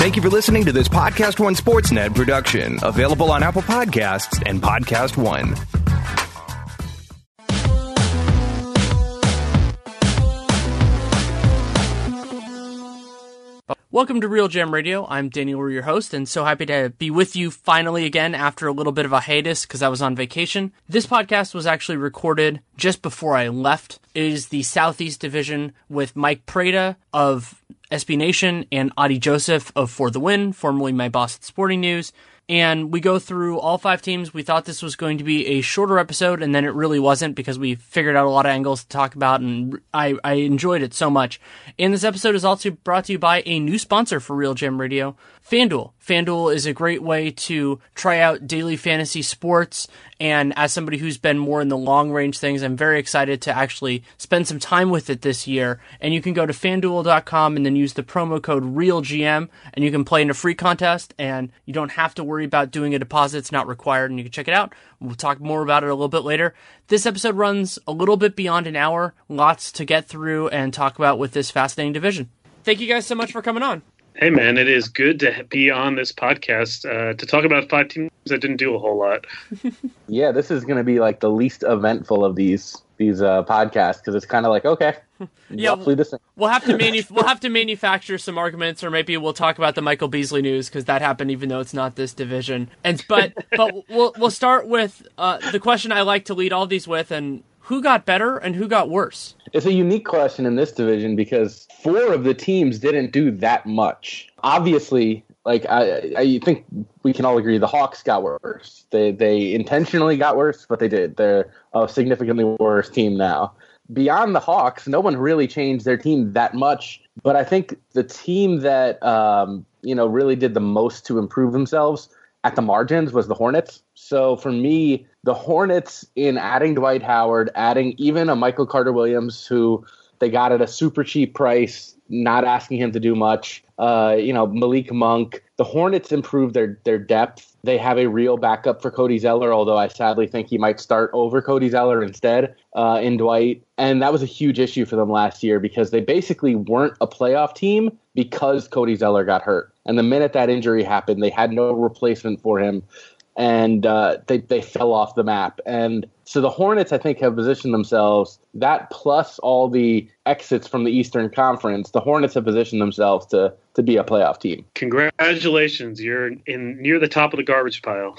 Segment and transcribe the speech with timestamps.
[0.00, 4.62] Thank you for listening to this Podcast One Sportsnet production, available on Apple Podcasts and
[4.62, 5.54] Podcast One.
[13.90, 15.06] Welcome to RealGM Radio.
[15.06, 18.72] I'm Daniel, your host, and so happy to be with you finally again after a
[18.72, 20.72] little bit of a hiatus because I was on vacation.
[20.88, 24.00] This podcast was actually recorded just before I left.
[24.14, 27.59] It is the Southeast Division with Mike Prada of
[27.90, 32.12] SB Nation and Adi Joseph of For the Win, formerly my boss at Sporting News
[32.50, 34.34] and we go through all five teams.
[34.34, 37.36] We thought this was going to be a shorter episode, and then it really wasn't
[37.36, 40.82] because we figured out a lot of angles to talk about, and I, I enjoyed
[40.82, 41.40] it so much.
[41.78, 45.16] And this episode is also brought to you by a new sponsor for RealGM Radio,
[45.48, 45.92] FanDuel.
[46.04, 49.86] FanDuel is a great way to try out daily fantasy sports.
[50.18, 53.56] And as somebody who's been more in the long range things, I'm very excited to
[53.56, 55.80] actually spend some time with it this year.
[56.00, 59.90] And you can go to fanduel.com and then use the promo code REALGM and you
[59.90, 62.98] can play in a free contest and you don't have to worry about doing a
[62.98, 63.38] deposit.
[63.38, 64.74] It's not required and you can check it out.
[65.00, 66.54] We'll talk more about it a little bit later.
[66.88, 69.14] This episode runs a little bit beyond an hour.
[69.28, 72.30] Lots to get through and talk about with this fascinating division.
[72.64, 73.82] Thank you guys so much for coming on.
[74.14, 77.88] Hey man, it is good to be on this podcast uh, to talk about five
[77.88, 79.26] teams that didn't do a whole lot.
[80.08, 83.98] yeah, this is going to be like the least eventful of these these uh, podcasts
[83.98, 84.98] because it's kind of like okay,
[85.50, 89.58] yeah, we'll have to manu- we'll have to manufacture some arguments, or maybe we'll talk
[89.58, 92.70] about the Michael Beasley news because that happened even though it's not this division.
[92.84, 96.66] And but but we'll we'll start with uh, the question I like to lead all
[96.68, 99.34] these with, and who got better and who got worse?
[99.52, 103.64] It's a unique question in this division because four of the teams didn't do that
[103.66, 104.28] much.
[104.42, 106.64] Obviously, like I, I think
[107.02, 108.84] we can all agree the Hawks got worse.
[108.90, 111.16] They they intentionally got worse, but they did.
[111.16, 113.52] They're a significantly worse team now.
[113.92, 117.00] Beyond the Hawks, no one really changed their team that much.
[117.22, 121.52] But I think the team that um, you know really did the most to improve
[121.52, 122.08] themselves
[122.44, 123.82] at the margins was the Hornets.
[123.94, 129.46] So for me, the Hornets in adding Dwight Howard, adding even a Michael Carter Williams,
[129.46, 129.84] who
[130.18, 133.62] they got at a super cheap price, not asking him to do much.
[133.78, 135.42] Uh, you know, Malik Monk.
[135.56, 137.56] The Hornets improved their their depth.
[137.62, 141.10] They have a real backup for Cody Zeller, although I sadly think he might start
[141.12, 143.62] over Cody Zeller instead uh, in Dwight.
[143.78, 147.06] And that was a huge issue for them last year because they basically weren't a
[147.06, 149.72] playoff team because Cody Zeller got hurt.
[149.86, 152.82] And the minute that injury happened, they had no replacement for him
[153.36, 155.60] and uh, they they fell off the map.
[155.66, 158.38] And so the Hornets, I think, have positioned themselves.
[158.54, 163.52] That plus all the exits from the Eastern Conference, the Hornets have positioned themselves to
[163.74, 164.64] to be a playoff team.
[164.74, 168.16] Congratulations, you're in near the top of the garbage pile.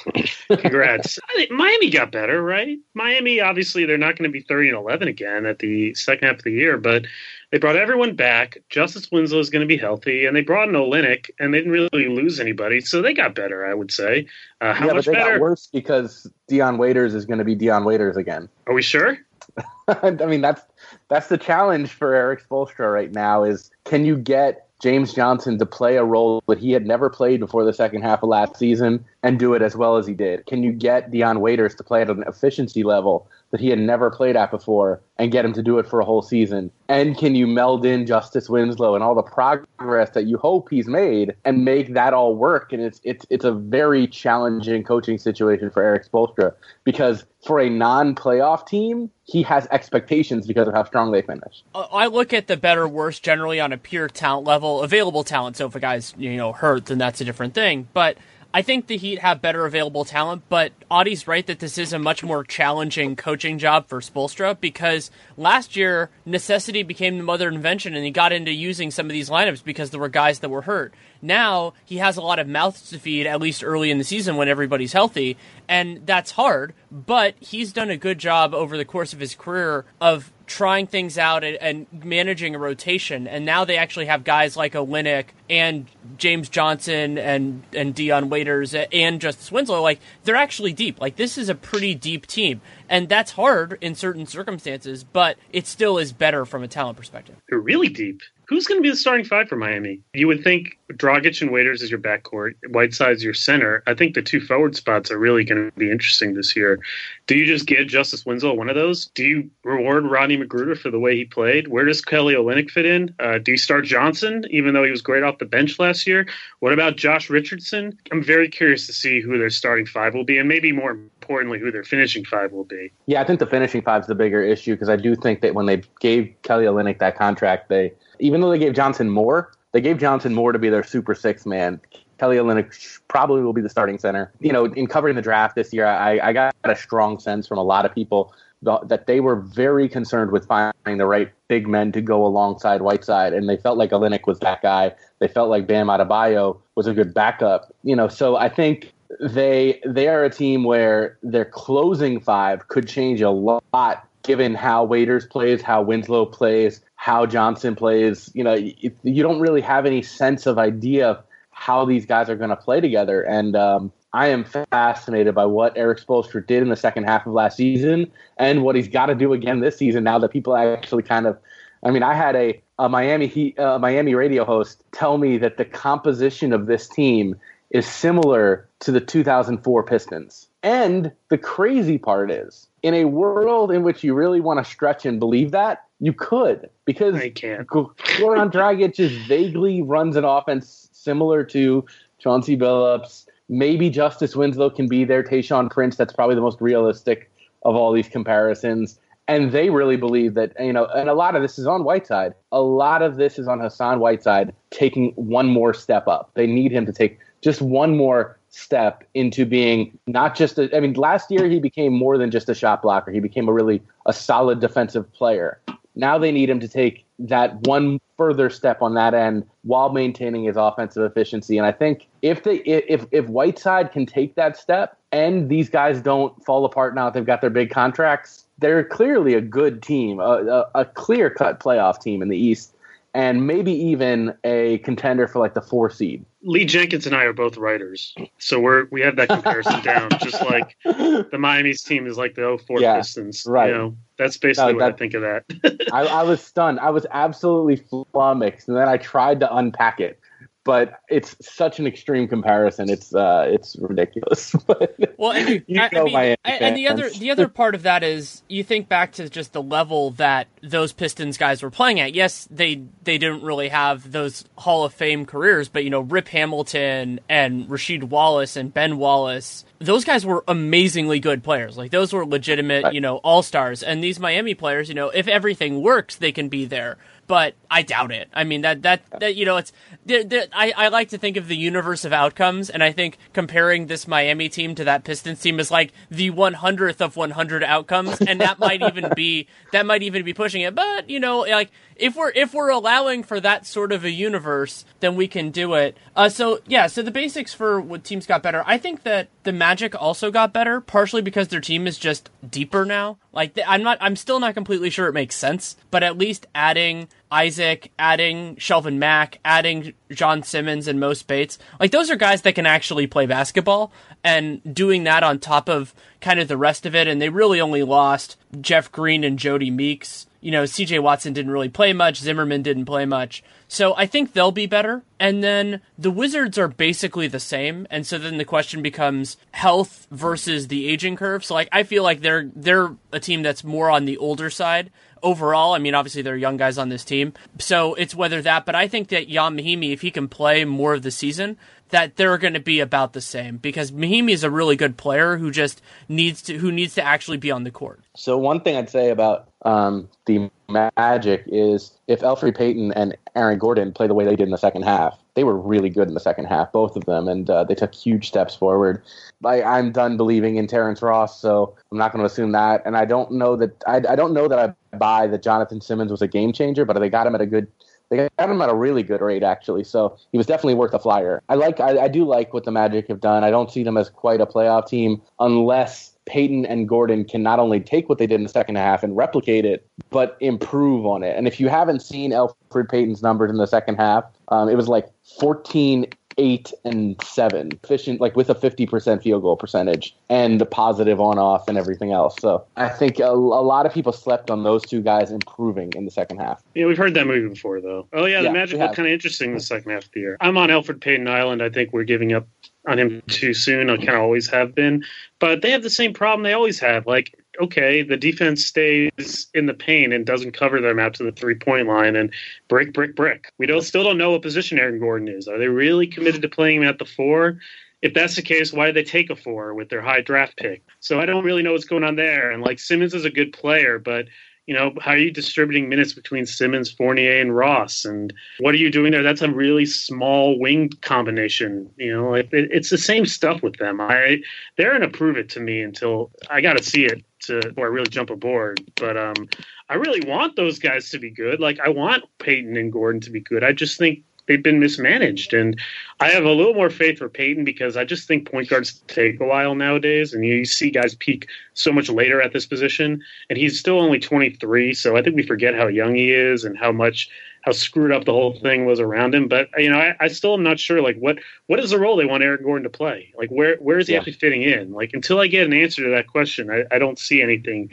[0.50, 1.20] Congrats.
[1.52, 2.78] Miami got better, right?
[2.94, 6.40] Miami, obviously, they're not going to be thirty and eleven again at the second half
[6.40, 7.06] of the year, but
[7.52, 8.58] they brought everyone back.
[8.70, 11.72] Justice Winslow is going to be healthy, and they brought in Olynyk, and they didn't
[11.72, 13.66] really lose anybody, so they got better.
[13.66, 14.28] I would say.
[14.60, 15.32] Uh, how yeah, much but they better?
[15.32, 18.50] got worse because Dion Waiters is going to be Dion Waiters again.
[18.67, 19.17] Are we sure?
[19.88, 20.62] I mean, that's
[21.07, 23.45] that's the challenge for Erik Spoelstra right now.
[23.45, 27.39] Is can you get James Johnson to play a role that he had never played
[27.39, 30.45] before the second half of last season and do it as well as he did?
[30.45, 34.09] Can you get Dion Waiters to play at an efficiency level that he had never
[34.09, 36.71] played at before and get him to do it for a whole season?
[36.88, 40.88] And can you meld in Justice Winslow and all the progress that you hope he's
[40.88, 42.74] made and make that all work?
[42.74, 46.53] And it's it's it's a very challenging coaching situation for Erik Spoelstra
[46.83, 51.63] because for a non-playoff team, he has expectations because of how strong they finish.
[51.74, 55.57] Uh, I look at the better worse generally on a pure talent level, available talent.
[55.57, 57.88] So if a guy's you know hurt, then that's a different thing.
[57.94, 58.18] But
[58.53, 62.00] I think the Heat have better available talent, but Adi's right that this is a
[62.00, 67.95] much more challenging coaching job for Spoelstra because last year necessity became the mother invention
[67.95, 70.63] and he got into using some of these lineups because there were guys that were
[70.63, 70.94] hurt.
[71.21, 74.36] Now he has a lot of mouths to feed, at least early in the season
[74.36, 75.38] when everybody's healthy,
[75.69, 76.74] and that's hard.
[76.92, 81.18] But he's done a good job over the course of his career of trying things
[81.18, 83.25] out and, and, managing a rotation.
[83.25, 85.86] And now they actually have guys like Olynyk and
[86.18, 89.81] James Johnson and and Dion Waiters and Justice Winslow.
[89.81, 91.00] Like they're actually deep.
[91.00, 92.59] Like this is a pretty deep team,
[92.92, 97.38] and that's hard in certain circumstances, but it still is better from a talent perspective.
[97.50, 98.22] They're really deep.
[98.52, 100.02] Who's going to be the starting five for Miami?
[100.14, 103.82] You would think Dragic and Waiters is your backcourt, Whiteside's your center.
[103.88, 106.82] I think the two forward spots are really going to be interesting this year.
[107.28, 109.06] Do you just get Justice Winslow one of those?
[109.16, 111.70] Do you reward Rodney McGruder for the way he played?
[111.70, 113.16] Where does Kelly Olynyk fit in?
[113.22, 116.28] Uh, do you start Johnson, even though he was great off the bench last year?
[116.60, 117.98] What about Josh Richardson?
[118.12, 121.00] I'm very curious to see who their starting five will be, and maybe more
[121.31, 122.92] importantly, who their finishing five will be.
[123.06, 125.56] Yeah, I think the finishing five is the bigger issue because I do think that
[125.56, 129.80] when they gave Kelly Olynyk that contract, they even though they gave Johnson more, they
[129.80, 131.80] gave Johnson more to be their super six man.
[132.18, 134.31] Kelly Olynyk probably will be the starting center.
[134.42, 137.57] You know, in covering the draft this year, I, I got a strong sense from
[137.57, 138.33] a lot of people
[138.63, 143.33] that they were very concerned with finding the right big men to go alongside Whiteside,
[143.33, 144.94] and they felt like Olynyk was that guy.
[145.18, 147.74] They felt like Bam Adebayo was a good backup.
[147.83, 152.88] You know, so I think they they are a team where their closing five could
[152.88, 158.30] change a lot given how Waiters plays, how Winslow plays, how Johnson plays.
[158.34, 162.36] You know, you, don't really have any sense of idea of how these guys are
[162.36, 163.22] going to play together.
[163.22, 167.34] And um, I am fascinated by what Erik Spoelstra did in the second half of
[167.34, 170.04] last season and what he's got to do again this season.
[170.04, 171.38] Now that people actually kind of,
[171.84, 175.57] I mean, I had a, a Miami Heat, uh, Miami radio host tell me that
[175.57, 177.36] the composition of this team
[177.71, 180.47] is similar to the 2004 Pistons.
[180.62, 185.06] And the crazy part is, in a world in which you really want to stretch
[185.06, 187.15] and believe that, you could because.
[187.63, 191.85] Goran Dragic just vaguely runs an offense similar to
[192.19, 193.25] Chauncey Billups.
[193.50, 195.23] Maybe Justice Winslow can be there.
[195.23, 197.29] Tayshaun Prince, that's probably the most realistic
[197.63, 199.00] of all these comparisons.
[199.27, 202.33] And they really believe that, you know, and a lot of this is on Whiteside.
[202.51, 206.31] A lot of this is on Hassan Whiteside taking one more step up.
[206.33, 210.80] They need him to take just one more step into being not just a, I
[210.80, 213.12] mean, last year he became more than just a shot blocker.
[213.12, 215.60] He became a really a solid defensive player.
[215.96, 220.44] Now they need him to take that one further step on that end while maintaining
[220.44, 221.58] his offensive efficiency.
[221.58, 226.02] And I think if they if if Whiteside can take that step and these guys
[226.02, 230.20] don't fall apart now that they've got their big contracts, they're clearly a good team,
[230.20, 232.74] a, a, a clear cut playoff team in the East
[233.13, 236.25] and maybe even a contender for like the four seed.
[236.44, 240.10] Lee Jenkins and I are both writers, so we're we have that comparison down.
[240.22, 243.69] Just like the Miami's team is like the 04 yeah, Pistons, right?
[243.69, 245.90] You know, that's basically no, that, what I think of that.
[245.92, 246.80] I, I was stunned.
[246.80, 250.19] I was absolutely flummoxed, and then I tried to unpack it
[250.63, 252.90] but it's such an extreme comparison.
[252.90, 254.56] It's uh, it's ridiculous.
[255.18, 258.44] well, and, you I, I mean, and the other the other part of that is
[258.48, 262.13] you think back to just the level that those Pistons guys were playing at.
[262.13, 266.28] Yes, they they didn't really have those Hall of Fame careers, but you know Rip
[266.28, 271.75] Hamilton and Rasheed Wallace and Ben Wallace, those guys were amazingly good players.
[271.75, 272.94] Like those were legitimate, right.
[272.94, 273.81] you know, all stars.
[273.81, 276.98] And these Miami players, you know, if everything works, they can be there
[277.31, 278.28] but I doubt it.
[278.33, 279.72] I mean that that, that you know it's
[280.06, 283.18] they're, they're, I I like to think of the universe of outcomes, and I think
[283.31, 287.31] comparing this Miami team to that Pistons team is like the one hundredth of one
[287.31, 290.76] hundred outcomes, and that might even be that might even be pushing it.
[290.76, 294.83] But you know, like if we're if we're allowing for that sort of a universe,
[295.00, 295.95] then we can do it.
[296.18, 298.61] Uh, so yeah, so the basics for what teams got better.
[298.66, 302.83] I think that the Magic also got better, partially because their team is just deeper
[302.83, 303.19] now.
[303.33, 307.07] Like I'm not, I'm still not completely sure it makes sense, but at least adding
[307.31, 312.56] Isaac, adding Shelvin Mack, adding John Simmons and Mo Speights, like those are guys that
[312.56, 316.94] can actually play basketball, and doing that on top of kind of the rest of
[316.94, 317.07] it.
[317.07, 321.52] And they really only lost Jeff Green and Jody Meeks you know, CJ Watson didn't
[321.52, 323.44] really play much, Zimmerman didn't play much.
[323.68, 325.04] So I think they'll be better.
[325.19, 327.88] And then the Wizards are basically the same.
[327.90, 331.45] And so then the question becomes health versus the aging curve.
[331.45, 334.92] So like I feel like they're they're a team that's more on the older side
[335.24, 335.74] overall.
[335.74, 337.33] I mean, obviously there are young guys on this team.
[337.60, 340.94] So it's whether that, but I think that Ian Mahinmi, if he can play more
[340.95, 341.57] of the season,
[341.90, 345.38] that they're going to be about the same because Mahinmi is a really good player
[345.38, 348.02] who just needs to who needs to actually be on the court.
[348.16, 353.59] So one thing I'd say about um, the Magic is if Elfrid Payton and Aaron
[353.59, 356.13] Gordon play the way they did in the second half, they were really good in
[356.13, 359.03] the second half, both of them, and uh, they took huge steps forward.
[359.45, 362.81] I, I'm done believing in Terrence Ross, so I'm not going to assume that.
[362.85, 366.11] And I don't know that I, I don't know that I buy that Jonathan Simmons
[366.11, 367.68] was a game changer, but they got him at a good
[368.09, 370.99] they got him at a really good rate actually, so he was definitely worth a
[370.99, 371.41] flyer.
[371.47, 373.44] I like I, I do like what the Magic have done.
[373.44, 377.59] I don't see them as quite a playoff team unless Payton and Gordon can not
[377.59, 381.23] only take what they did in the second half and replicate it, but improve on
[381.23, 381.35] it.
[381.37, 384.87] And if you haven't seen Alfred Payton's numbers in the second half, um, it was
[384.87, 385.09] like
[385.40, 390.66] 14 eight and seven, efficient like with a fifty percent field goal percentage and the
[390.66, 392.35] positive on off and everything else.
[392.40, 396.06] So I think a, a, lot of people slept on those two guys improving in
[396.06, 396.63] the second half.
[396.75, 398.07] Yeah, we've heard that movie before though.
[398.13, 400.19] Oh yeah, the yeah, Magic look kind of interesting in the second half of the
[400.19, 400.37] year.
[400.42, 401.61] I'm on Alfred Payton Island.
[401.61, 402.47] I think we're giving up
[402.88, 403.28] on him mm-hmm.
[403.28, 403.90] too soon.
[403.90, 405.04] I kind of always have been,
[405.40, 407.06] but they have the same problem they always have.
[407.06, 411.31] Like, okay, the defense stays in the paint and doesn't cover them out to the
[411.31, 412.31] three point line and
[412.68, 413.52] brick, brick, brick.
[413.57, 415.47] We don't still don't know what position Aaron Gordon is.
[415.47, 417.59] Are they really committed to playing him at the four?
[418.02, 420.83] If that's the case, why did they take a four with their high draft pick?
[421.02, 422.50] So I don't really know what's going on there.
[422.50, 424.26] And like Simmons is a good player, but
[424.71, 428.06] you know, how are you distributing minutes between Simmons, Fournier, and Ross?
[428.06, 429.21] And what are you doing there?
[429.21, 431.90] That's a really small wing combination.
[431.97, 433.99] You know, it, it, it's the same stuff with them.
[433.99, 434.37] I
[434.78, 438.07] they're gonna prove it to me until I got to see it to I really
[438.07, 438.80] jump aboard.
[438.95, 439.49] But um,
[439.90, 441.59] I really want those guys to be good.
[441.59, 443.66] Like I want Payton and Gordon to be good.
[443.66, 445.54] I just think they've been mismanaged.
[445.54, 445.80] And
[446.20, 449.40] I have a little more faith for Payton because I just think point guards take
[449.40, 453.24] a while nowadays, and you see guys peak so much later at this position.
[453.50, 456.78] And he's still only 23, so I think we forget how young he is and
[456.78, 457.30] how much
[457.62, 459.48] how screwed up the whole thing was around him.
[459.48, 462.18] But you know, I, I still am not sure like what what is the role
[462.18, 463.34] they want Aaron Gordon to play?
[463.38, 464.20] Like where where is he yeah.
[464.20, 464.92] actually fitting in?
[464.92, 467.92] Like until I get an answer to that question, I, I don't see anything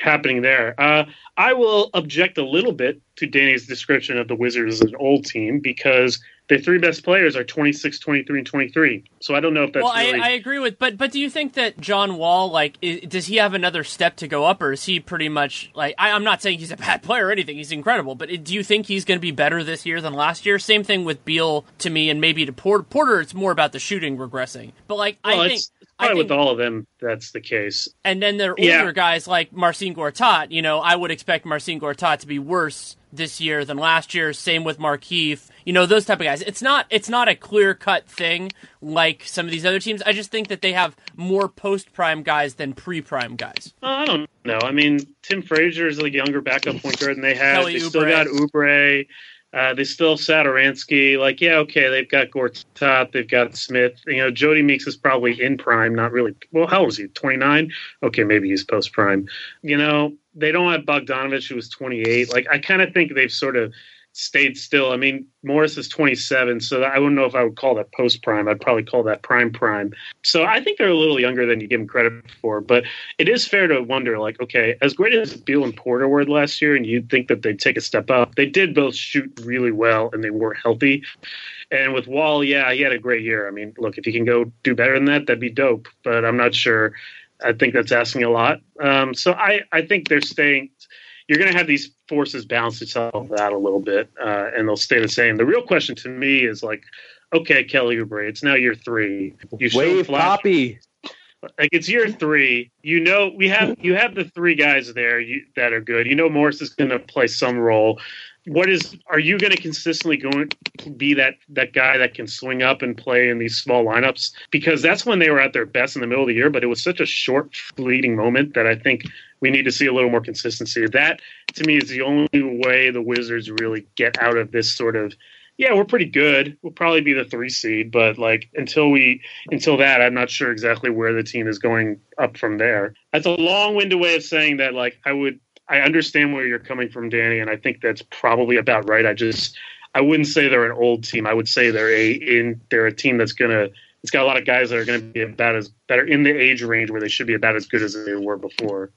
[0.00, 0.74] happening there.
[0.78, 1.04] Uh,
[1.36, 5.24] I will object a little bit to Danny's description of the Wizards as an old
[5.24, 9.04] team because their three best players are 26, 23, and 23.
[9.20, 10.18] So I don't know if that's well, really...
[10.18, 13.26] I, I, agree with, but but do you think that John Wall, like, is, does
[13.26, 16.24] he have another step to go up, or is he pretty much, like, I, am
[16.24, 19.04] not saying he's a bad player or anything, he's incredible, but do you think he's
[19.04, 20.58] going to be better this year than last year?
[20.58, 22.84] Same thing with Beal to me, and maybe to Porter.
[22.84, 24.72] Porter, it's more about the shooting regressing.
[24.86, 25.62] But, like, well, I think...
[25.98, 27.88] Probably think, with all of them, that's the case.
[28.04, 28.92] And then there are older yeah.
[28.92, 30.50] guys like Marcin Gortat.
[30.50, 34.32] You know, I would expect Marcin Gortat to be worse this year than last year.
[34.32, 35.48] Same with Markieff.
[35.64, 36.40] You know, those type of guys.
[36.42, 40.02] It's not it's not a clear cut thing like some of these other teams.
[40.02, 43.74] I just think that they have more post prime guys than pre prime guys.
[43.82, 44.60] Uh, I don't know.
[44.62, 47.58] I mean, Tim Frazier is a younger backup point guard than they have.
[47.58, 47.88] Kelly they Oubre.
[47.88, 49.06] still got Oubre.
[49.54, 51.18] Uh, they still have Satoransky.
[51.18, 53.94] Like, yeah, okay, they've got Gortat, they've got Smith.
[54.06, 56.34] You know, Jody Meeks is probably in prime, not really.
[56.52, 57.08] Well, how old is he?
[57.08, 57.72] 29?
[58.02, 59.26] Okay, maybe he's post prime.
[59.62, 62.30] You know, they don't have Bogdanovich, who was 28.
[62.30, 63.72] Like, I kind of think they've sort of
[64.18, 64.90] stayed still.
[64.90, 68.22] I mean, Morris is 27, so I wouldn't know if I would call that post
[68.22, 68.48] prime.
[68.48, 69.94] I'd probably call that prime prime.
[70.24, 72.60] So I think they're a little younger than you give them credit for.
[72.60, 72.84] But
[73.18, 76.60] it is fair to wonder, like, okay, as great as Beal and Porter were last
[76.60, 79.72] year, and you'd think that they'd take a step up, they did both shoot really
[79.72, 81.04] well and they were healthy.
[81.70, 83.46] And with Wall, yeah, he had a great year.
[83.46, 85.86] I mean, look, if he can go do better than that, that'd be dope.
[86.02, 86.94] But I'm not sure.
[87.44, 88.58] I think that's asking a lot.
[88.82, 90.70] Um, so I, I think they're staying
[91.28, 94.76] you're going to have these forces balance itself out a little bit, uh, and they'll
[94.76, 95.36] stay the same.
[95.36, 96.82] The real question to me is like,
[97.32, 99.34] okay, Kelly Oubre, it's now year three.
[99.58, 100.78] You Wave Papi.
[101.56, 102.72] Like it's year three.
[102.82, 106.06] You know we have you have the three guys there you, that are good.
[106.06, 108.00] You know Morris is going to play some role
[108.48, 112.26] what is are you going to consistently going to be that that guy that can
[112.26, 115.66] swing up and play in these small lineups because that's when they were at their
[115.66, 118.54] best in the middle of the year but it was such a short fleeting moment
[118.54, 119.04] that i think
[119.40, 121.20] we need to see a little more consistency that
[121.54, 125.14] to me is the only way the wizards really get out of this sort of
[125.56, 129.76] yeah we're pretty good we'll probably be the three seed but like until we until
[129.76, 133.30] that i'm not sure exactly where the team is going up from there that's a
[133.30, 137.40] long-winded way of saying that like i would I understand where you're coming from, Danny,
[137.40, 139.04] and I think that's probably about right.
[139.04, 139.56] I just
[139.94, 141.26] I wouldn't say they're an old team.
[141.26, 143.68] I would say they're a in they're a team that's gonna
[144.02, 146.30] it's got a lot of guys that are gonna be about as better in the
[146.30, 148.90] age range where they should be about as good as they were before.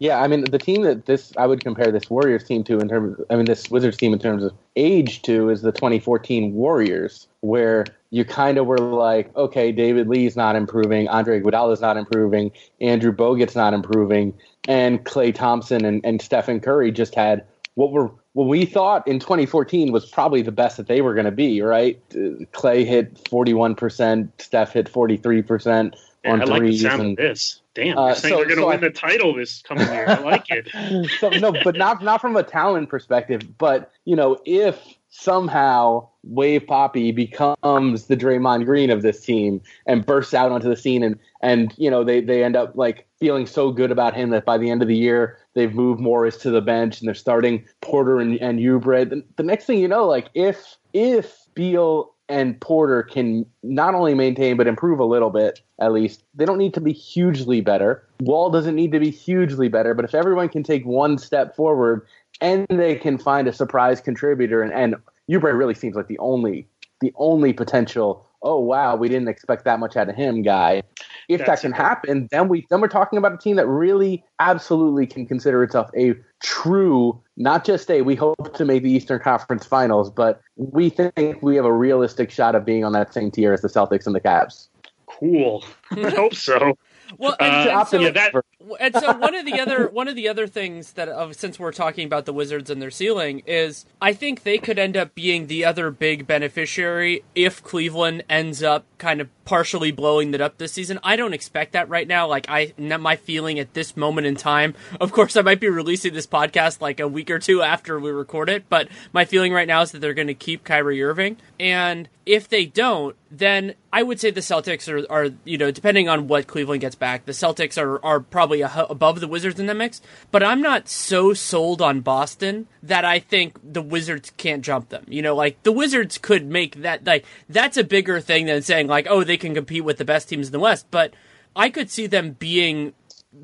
[0.00, 2.88] Yeah, I mean the team that this I would compare this Warriors team to in
[2.88, 6.54] terms of, I mean this Wizards team in terms of age to is the 2014
[6.54, 11.98] Warriors where you kind of were like, okay, David Lee's not improving, Andre Iguodala's not
[11.98, 14.32] improving, Andrew Bogut's not improving,
[14.66, 19.18] and Klay Thompson and, and Stephen Curry just had what were what we thought in
[19.18, 21.60] 2014 was probably the best that they were going to be.
[21.60, 22.00] Right?
[22.10, 26.82] Klay hit 41 percent, Steph hit 43 percent on I like threes.
[26.82, 27.60] the sound and, of this.
[27.80, 30.04] Damn, uh, so, they're going to so win I, the title this coming year.
[30.06, 30.68] I like it.
[31.18, 33.56] so no, but not not from a talent perspective.
[33.56, 40.04] But you know, if somehow Wave Papi becomes the Draymond Green of this team and
[40.04, 43.46] bursts out onto the scene and and you know they they end up like feeling
[43.46, 46.50] so good about him that by the end of the year they've moved Morris to
[46.50, 49.08] the bench and they're starting Porter and, and Oubre.
[49.08, 54.14] The, the next thing you know, like if if Beal and Porter can not only
[54.14, 56.22] maintain but improve a little bit at least.
[56.34, 58.06] They don't need to be hugely better.
[58.20, 62.06] Wall doesn't need to be hugely better, but if everyone can take one step forward
[62.40, 64.94] and they can find a surprise contributor and, and
[65.30, 66.66] Oubre really seems like the only
[67.00, 70.82] the only potential oh wow we didn't expect that much out of him guy
[71.30, 74.24] if That's that can happen then we then we're talking about a team that really
[74.38, 79.20] absolutely can consider itself a true not just a we hope to make the eastern
[79.20, 83.30] conference finals but we think we have a realistic shot of being on that same
[83.30, 84.68] tier as the celtics and the cavs.
[85.06, 85.64] Cool.
[85.90, 86.76] I hope so.
[87.18, 88.32] Well, and, uh, and, so, yeah, that...
[88.78, 92.06] and so one of the other one of the other things that since we're talking
[92.06, 95.64] about the Wizards and their ceiling is I think they could end up being the
[95.64, 101.00] other big beneficiary if Cleveland ends up kind of partially blowing it up this season.
[101.02, 102.28] I don't expect that right now.
[102.28, 104.74] Like I, my feeling at this moment in time.
[105.00, 108.10] Of course, I might be releasing this podcast like a week or two after we
[108.10, 111.38] record it, but my feeling right now is that they're going to keep Kyrie Irving,
[111.58, 116.08] and if they don't, then I would say the Celtics are, are you know, depending
[116.08, 119.66] on what Cleveland gets back, the Celtics are are probably a, above the Wizards in
[119.66, 120.00] the mix.
[120.30, 125.04] But I'm not so sold on Boston that I think the Wizards can't jump them.
[125.08, 128.88] You know, like the Wizards could make that like that's a bigger thing than saying
[128.88, 130.86] like, oh, they can compete with the best teams in the West.
[130.90, 131.14] But
[131.54, 132.94] I could see them being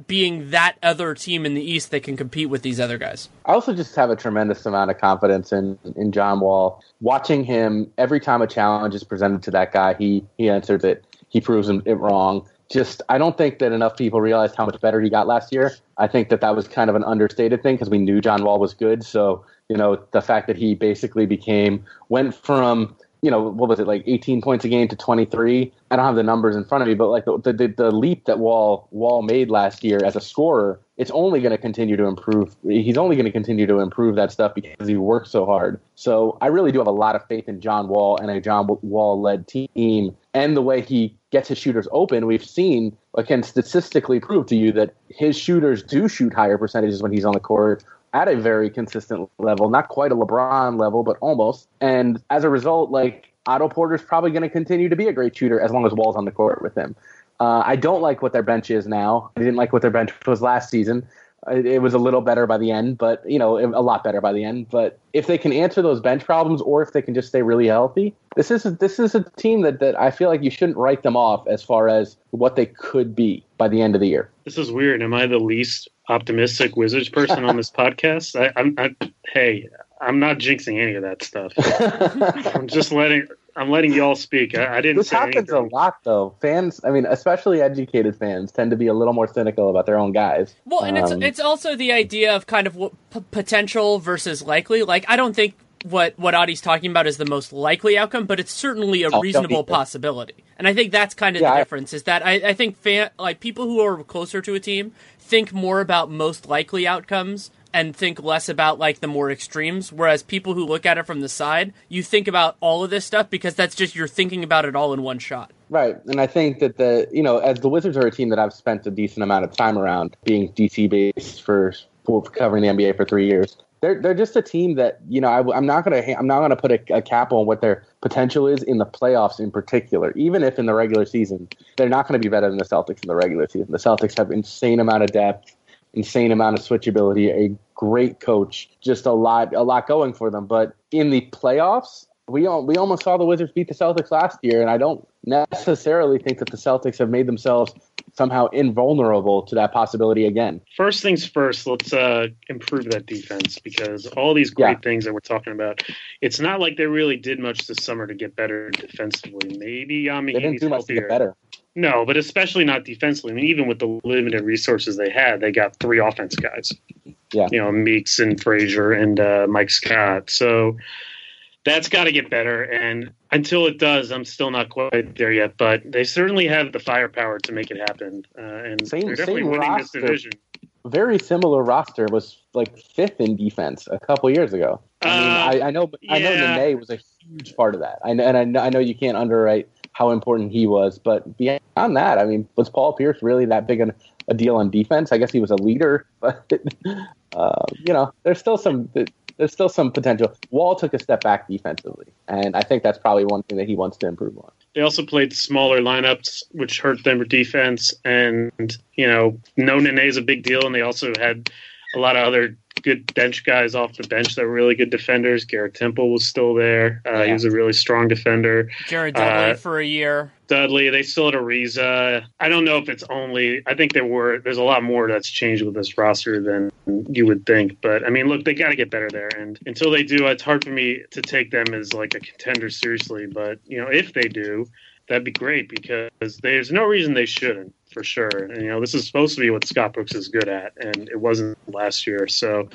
[0.07, 3.29] being that other team in the East that can compete with these other guys.
[3.45, 6.83] I also just have a tremendous amount of confidence in in John Wall.
[7.01, 11.05] Watching him every time a challenge is presented to that guy, he he answers it.
[11.29, 12.49] He proves it wrong.
[12.71, 15.73] Just I don't think that enough people realized how much better he got last year.
[15.99, 18.59] I think that that was kind of an understated thing because we knew John Wall
[18.59, 19.05] was good.
[19.05, 23.81] So you know the fact that he basically became went from you know, what was
[23.81, 25.73] it like 18 points a game to 23?
[25.91, 28.25] I don't have the numbers in front of me, but like the the, the leap
[28.27, 32.05] that Wall Wall made last year as a scorer, it's only going to continue to
[32.05, 32.55] improve.
[32.63, 35.81] He's only going to continue to improve that stuff because he worked so hard.
[35.95, 38.67] So I really do have a lot of faith in John Wall and a John
[38.83, 42.25] Wall led team and the way he gets his shooters open.
[42.25, 47.13] We've seen can statistically prove to you that his shooters do shoot higher percentages when
[47.13, 47.84] he's on the court
[48.15, 51.69] at a very consistent level, not quite a LeBron level, but almost.
[51.82, 55.37] And as a result, like Otto Porter's probably going to continue to be a great
[55.37, 56.97] shooter as long as Wall's on the court with him.
[57.39, 59.30] Uh, I don't like what their bench is now.
[59.37, 61.06] I didn't like what their bench was last season.
[61.50, 64.32] It was a little better by the end, but you know, a lot better by
[64.32, 64.69] the end.
[64.71, 67.67] But if they can answer those bench problems, or if they can just stay really
[67.67, 70.76] healthy, this is a, this is a team that, that I feel like you shouldn't
[70.76, 74.09] write them off as far as what they could be by the end of the
[74.09, 74.30] year.
[74.45, 75.02] This is weird.
[75.02, 78.41] Am I the least optimistic Wizards person on this podcast.
[78.41, 78.95] I, I'm, I,
[79.32, 79.69] hey,
[80.00, 81.52] I'm not jinxing any of that stuff.
[82.54, 84.56] I'm just letting I'm letting y'all speak.
[84.56, 84.99] I, I didn't.
[84.99, 85.54] This happens anything.
[85.54, 86.34] a lot, though.
[86.40, 89.99] Fans, I mean, especially educated fans, tend to be a little more cynical about their
[89.99, 90.54] own guys.
[90.66, 94.42] Well, and um, it's it's also the idea of kind of what, p- potential versus
[94.42, 94.82] likely.
[94.82, 98.40] Like, I don't think what what Adi's talking about is the most likely outcome, but
[98.40, 100.45] it's certainly a oh, reasonable possibility.
[100.58, 101.92] And I think that's kind of yeah, the difference.
[101.92, 105.52] Is that I, I think fan like people who are closer to a team think
[105.52, 110.54] more about most likely outcomes and think less about like the more extremes whereas people
[110.54, 113.54] who look at it from the side you think about all of this stuff because
[113.54, 116.78] that's just you're thinking about it all in one shot right and i think that
[116.78, 119.45] the you know as the wizards are a team that i've spent a decent amount
[119.45, 124.00] of time around being dc based for, for covering the nba for three years they're
[124.00, 126.73] they're just a team that you know I, am not gonna I'm not gonna put
[126.73, 130.12] a, a, cap on what their potential is in the playoffs in particular.
[130.17, 133.02] Even if in the regular season they're not going to be better than the Celtics
[133.02, 133.71] in the regular season.
[133.71, 135.55] The Celtics have insane amount of depth,
[135.97, 140.47] insane amount of switchability, a great coach, just a lot a lot going for them.
[140.47, 144.61] But in the playoffs, we we almost saw the Wizards beat the Celtics last year,
[144.61, 147.73] and I don't necessarily think that the Celtics have made themselves
[148.13, 150.61] somehow invulnerable to that possibility again.
[150.76, 154.80] First things first, let's uh, improve that defense because all these great yeah.
[154.80, 155.82] things that we're talking about,
[156.23, 159.59] it's not like they really did much this summer to get better defensively.
[159.59, 161.37] Maybe Yami they didn't do much to get better.
[161.78, 163.32] No, but especially not defensively.
[163.32, 166.73] I mean, even with the limited resources they had, they got three offense guys.
[167.32, 170.30] Yeah, you know, Meeks and Frazier and uh, Mike Scott.
[170.30, 170.78] So
[171.67, 172.62] that's got to get better.
[172.62, 175.58] And until it does, I'm still not quite there yet.
[175.58, 178.25] But they certainly have the firepower to make it happen.
[178.39, 180.32] Uh, and same, they're definitely winning roster, this division.
[180.86, 184.80] Very similar roster was like fifth in defense a couple years ago.
[185.02, 186.15] I mean, uh, I, I, know, yeah.
[186.15, 187.99] I know Nene was a huge part of that.
[188.02, 191.39] I, know, and I know, I know you can't underwrite how important he was, but
[191.39, 193.80] beyond that, I mean, was Paul Pierce really that big
[194.28, 195.11] a deal on defense?
[195.11, 196.52] I guess he was a leader, but
[197.35, 200.35] uh, you know, there's still some there's still some potential.
[200.50, 203.75] Wall took a step back defensively, and I think that's probably one thing that he
[203.75, 204.50] wants to improve on.
[204.75, 207.95] They also played smaller lineups, which hurt them for defense.
[208.04, 211.50] And you know, no Nene is a big deal, and they also had
[211.95, 215.45] a lot of other good bench guys off the bench that were really good defenders.
[215.45, 217.02] Garrett Temple was still there.
[217.06, 217.26] Uh, yeah.
[217.26, 218.71] He was a really strong defender.
[218.86, 220.32] Jared Dudley uh, for a year.
[220.47, 222.25] Dudley, they still had Ariza.
[222.39, 223.62] I don't know if it's only.
[223.67, 224.39] I think there were.
[224.39, 226.71] There's a lot more that's changed with this roster than
[227.08, 227.80] you would think.
[227.80, 229.30] But I mean, look, they got to get better there.
[229.36, 232.71] And until they do, it's hard for me to take them as like a contender
[232.71, 233.26] seriously.
[233.26, 234.67] But you know, if they do,
[235.08, 238.28] that'd be great because there's no reason they shouldn't for sure.
[238.28, 241.09] And, you know, this is supposed to be what Scott Brooks is good at, and
[241.09, 242.28] it wasn't last year.
[242.28, 242.69] So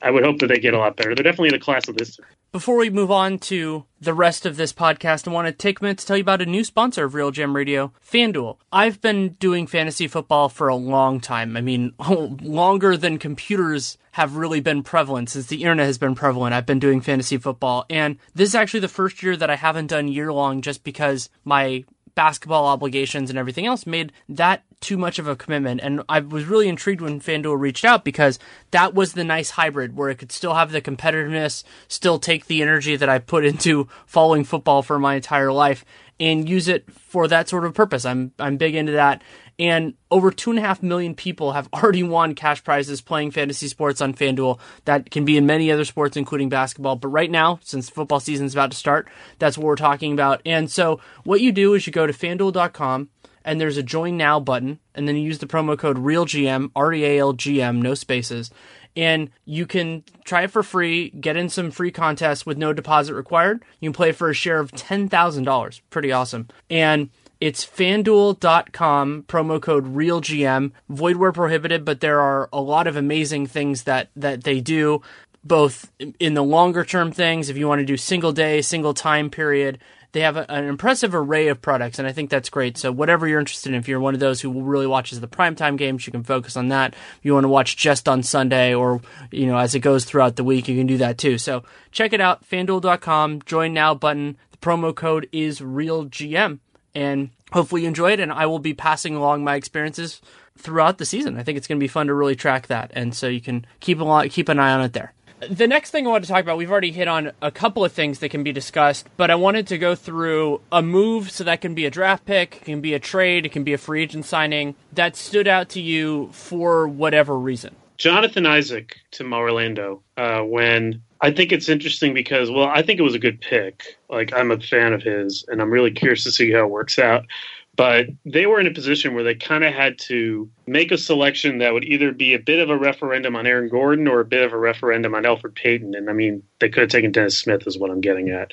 [0.00, 1.14] I would hope that they get a lot better.
[1.14, 2.18] They're definitely in the class of this.
[2.52, 5.84] Before we move on to the rest of this podcast, I want to take a
[5.84, 8.56] minute to tell you about a new sponsor of RealGM Radio, FanDuel.
[8.72, 11.54] I've been doing fantasy football for a long time.
[11.54, 16.54] I mean, longer than computers have really been prevalent since the internet has been prevalent.
[16.54, 19.88] I've been doing fantasy football, and this is actually the first year that I haven't
[19.88, 21.84] done year long just because my
[22.16, 25.80] basketball obligations and everything else made that too much of a commitment.
[25.82, 28.40] And I was really intrigued when FanDuel reached out because
[28.72, 32.62] that was the nice hybrid where it could still have the competitiveness, still take the
[32.62, 35.84] energy that I put into following football for my entire life
[36.18, 38.04] and use it for that sort of purpose.
[38.04, 39.22] I'm I'm big into that.
[39.58, 43.68] And over two and a half million people have already won cash prizes playing fantasy
[43.68, 44.58] sports on FanDuel.
[44.84, 46.96] That can be in many other sports, including basketball.
[46.96, 50.42] But right now, since football season is about to start, that's what we're talking about.
[50.44, 53.08] And so what you do is you go to fanduel.com
[53.44, 56.92] and there's a join now button, and then you use the promo code REALGM, R
[56.92, 58.50] E A L G M, no spaces
[58.96, 63.14] and you can try it for free, get in some free contests with no deposit
[63.14, 63.62] required.
[63.78, 65.80] You can play for a share of $10,000.
[65.90, 66.48] Pretty awesome.
[66.70, 70.72] And it's fanduel.com, promo code REALGM.
[70.88, 75.02] Void where prohibited, but there are a lot of amazing things that, that they do,
[75.44, 79.30] both in the longer term things, if you want to do single day, single time
[79.30, 79.78] period,
[80.16, 82.78] they have a, an impressive array of products, and I think that's great.
[82.78, 85.76] So whatever you're interested in, if you're one of those who really watches the primetime
[85.76, 86.94] games, you can focus on that.
[86.94, 90.36] If you want to watch just on Sunday or you know as it goes throughout
[90.36, 91.36] the week, you can do that too.
[91.36, 93.42] So check it out, FanDuel.com.
[93.42, 94.38] Join now button.
[94.52, 96.60] The promo code is RealGM,
[96.96, 98.20] and hopefully you enjoy it.
[98.20, 100.20] And I will be passing along my experiences
[100.58, 101.38] throughout the season.
[101.38, 103.66] I think it's going to be fun to really track that, and so you can
[103.78, 105.12] keep a keep an eye on it there.
[105.50, 107.92] The next thing I want to talk about, we've already hit on a couple of
[107.92, 111.60] things that can be discussed, but I wanted to go through a move so that
[111.60, 114.02] can be a draft pick, it can be a trade, it can be a free
[114.02, 117.76] agent signing that stood out to you for whatever reason.
[117.98, 123.02] Jonathan Isaac to Orlando uh, when I think it's interesting because, well, I think it
[123.02, 123.98] was a good pick.
[124.08, 127.00] Like, I'm a fan of his, and I'm really curious to see how it works
[127.00, 127.26] out.
[127.74, 131.58] But they were in a position where they kind of had to make a selection
[131.58, 134.42] that would either be a bit of a referendum on Aaron Gordon or a bit
[134.42, 135.94] of a referendum on Alfred Payton.
[135.94, 138.50] And I mean, they could have taken Dennis Smith, is what I'm getting at.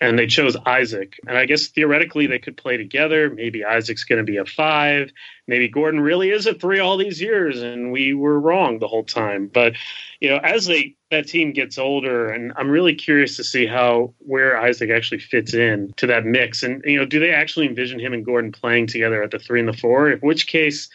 [0.00, 1.18] And they chose Isaac.
[1.26, 3.30] And I guess theoretically they could play together.
[3.30, 5.10] Maybe Isaac's going to be a five.
[5.46, 9.04] Maybe Gordon really is a three all these years, and we were wrong the whole
[9.04, 9.50] time.
[9.52, 9.74] But,
[10.20, 14.14] you know, as they that team gets older, and I'm really curious to see how
[14.18, 16.62] where Isaac actually fits in to that mix.
[16.62, 19.60] And, you know, do they actually envision him and Gordon playing together at the three
[19.60, 20.10] and the four?
[20.10, 20.88] In which case,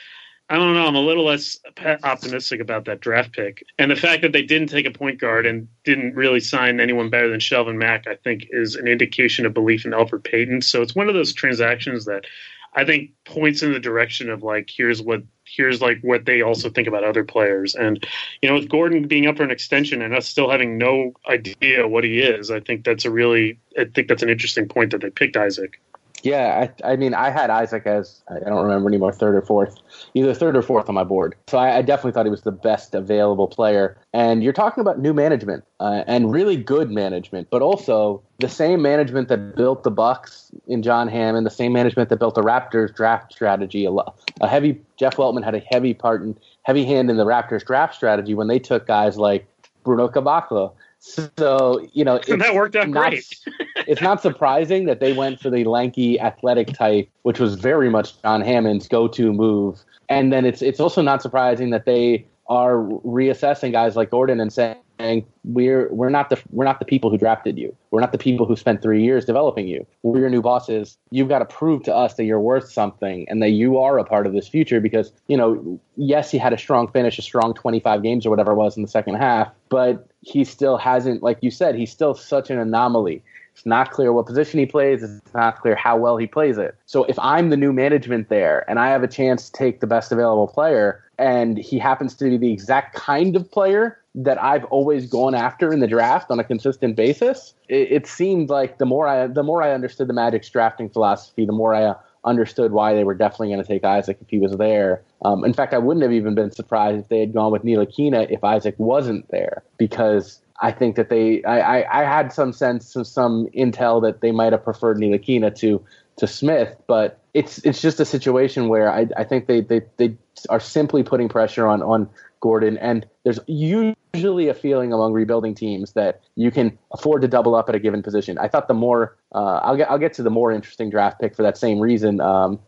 [0.49, 0.87] I don't know.
[0.87, 1.59] I'm a little less
[2.03, 3.63] optimistic about that draft pick.
[3.77, 7.11] And the fact that they didn't take a point guard and didn't really sign anyone
[7.11, 10.63] better than Shelvin Mack, I think, is an indication of belief in Elfrid Payton.
[10.63, 12.25] So it's one of those transactions that
[12.73, 16.69] I think points in the direction of like, here's what here's like what they also
[16.69, 17.75] think about other players.
[17.75, 18.03] And
[18.41, 21.87] you know, with Gordon being up for an extension and us still having no idea
[21.87, 25.01] what he is, I think that's a really I think that's an interesting point that
[25.01, 25.79] they picked Isaac.
[26.23, 29.77] Yeah, I, I, mean, I had Isaac as I don't remember anymore, third or fourth,
[30.13, 31.35] either third or fourth on my board.
[31.47, 33.97] So I, I definitely thought he was the best available player.
[34.13, 38.81] And you're talking about new management uh, and really good management, but also the same
[38.81, 42.93] management that built the Bucks in John Hammond, the same management that built the Raptors
[42.93, 43.85] draft strategy.
[43.85, 43.91] A,
[44.41, 47.95] a heavy Jeff Weltman had a heavy part and heavy hand in the Raptors draft
[47.95, 49.47] strategy when they took guys like
[49.83, 53.25] Bruno Caboclo so you know that worked out not, great.
[53.87, 58.21] it's not surprising that they went for the lanky, athletic type, which was very much
[58.21, 59.83] John Hammond's go-to move.
[60.09, 64.51] And then it's it's also not surprising that they are reassessing guys like Gordon and
[64.51, 67.73] saying we're we're not the we're not the people who drafted you.
[67.91, 69.85] We're not the people who spent three years developing you.
[70.03, 70.97] We're your new bosses.
[71.11, 74.03] You've got to prove to us that you're worth something and that you are a
[74.03, 74.81] part of this future.
[74.81, 78.51] Because you know, yes, he had a strong finish, a strong 25 games or whatever
[78.51, 82.13] it was in the second half, but he still hasn't, like you said, he's still
[82.13, 83.23] such an anomaly.
[83.59, 85.03] It's not clear what position he plays.
[85.03, 86.75] It's not clear how well he plays it.
[86.85, 89.87] So if I'm the new management there and I have a chance to take the
[89.87, 94.63] best available player, and he happens to be the exact kind of player that I've
[94.65, 97.53] always gone after in the draft on a consistent basis.
[97.67, 101.45] It, it seemed like the more I the more I understood the Magic's drafting philosophy,
[101.45, 104.39] the more I uh, understood why they were definitely going to take Isaac if he
[104.39, 105.01] was there.
[105.23, 108.31] Um, in fact, I wouldn't have even been surprised if they had gone with Ntilikina
[108.31, 112.95] if Isaac wasn't there, because I think that they I, I, I had some sense
[112.95, 115.83] of some intel that they might have preferred Ntilikina to
[116.17, 120.17] to Smith, but it's it's just a situation where I, I think they, they, they
[120.49, 122.09] are simply putting pressure on on
[122.41, 127.55] Gordon, and there's usually a feeling among rebuilding teams that you can afford to double
[127.55, 128.37] up at a given position.
[128.37, 131.35] I thought the more uh, I'll get I'll get to the more interesting draft pick
[131.35, 132.59] for that same reason um,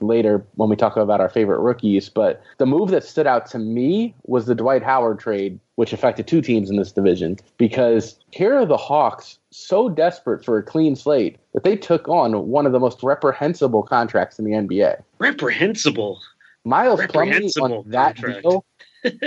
[0.00, 2.08] later when we talk about our favorite rookies.
[2.08, 6.26] But the move that stood out to me was the Dwight Howard trade, which affected
[6.26, 7.36] two teams in this division.
[7.56, 12.48] Because here are the Hawks so desperate for a clean slate that they took on
[12.48, 15.02] one of the most reprehensible contracts in the NBA.
[15.18, 16.20] Reprehensible.
[16.64, 18.42] Miles Plumlee on that contract.
[18.42, 18.64] deal.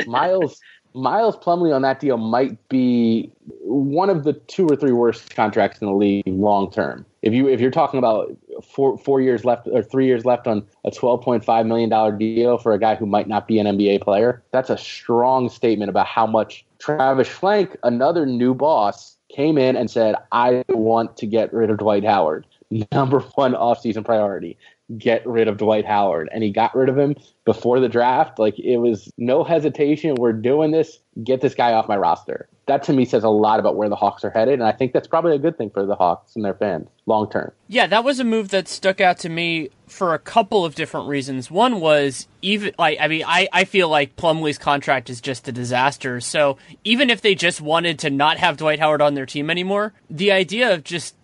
[0.07, 0.59] Miles
[0.93, 5.79] Miles Plumlee on that deal might be one of the two or three worst contracts
[5.79, 7.05] in the league long term.
[7.21, 10.65] If you if you're talking about four four years left or three years left on
[10.85, 13.67] a twelve point five million dollar deal for a guy who might not be an
[13.67, 19.57] NBA player, that's a strong statement about how much Travis Schlenk, another new boss, came
[19.57, 22.47] in and said, "I want to get rid of Dwight Howard."
[22.91, 24.57] Number one offseason priority
[24.97, 26.29] get rid of Dwight Howard.
[26.31, 28.39] And he got rid of him before the draft.
[28.39, 30.15] Like it was no hesitation.
[30.15, 30.99] We're doing this.
[31.23, 32.47] Get this guy off my roster.
[32.67, 34.55] That to me says a lot about where the Hawks are headed.
[34.55, 37.29] And I think that's probably a good thing for the Hawks and their fans long
[37.29, 37.51] term.
[37.67, 41.07] Yeah, that was a move that stuck out to me for a couple of different
[41.07, 41.51] reasons.
[41.51, 45.51] One was even like I mean I, I feel like Plumlee's contract is just a
[45.51, 46.21] disaster.
[46.21, 49.93] So even if they just wanted to not have Dwight Howard on their team anymore,
[50.09, 51.15] the idea of just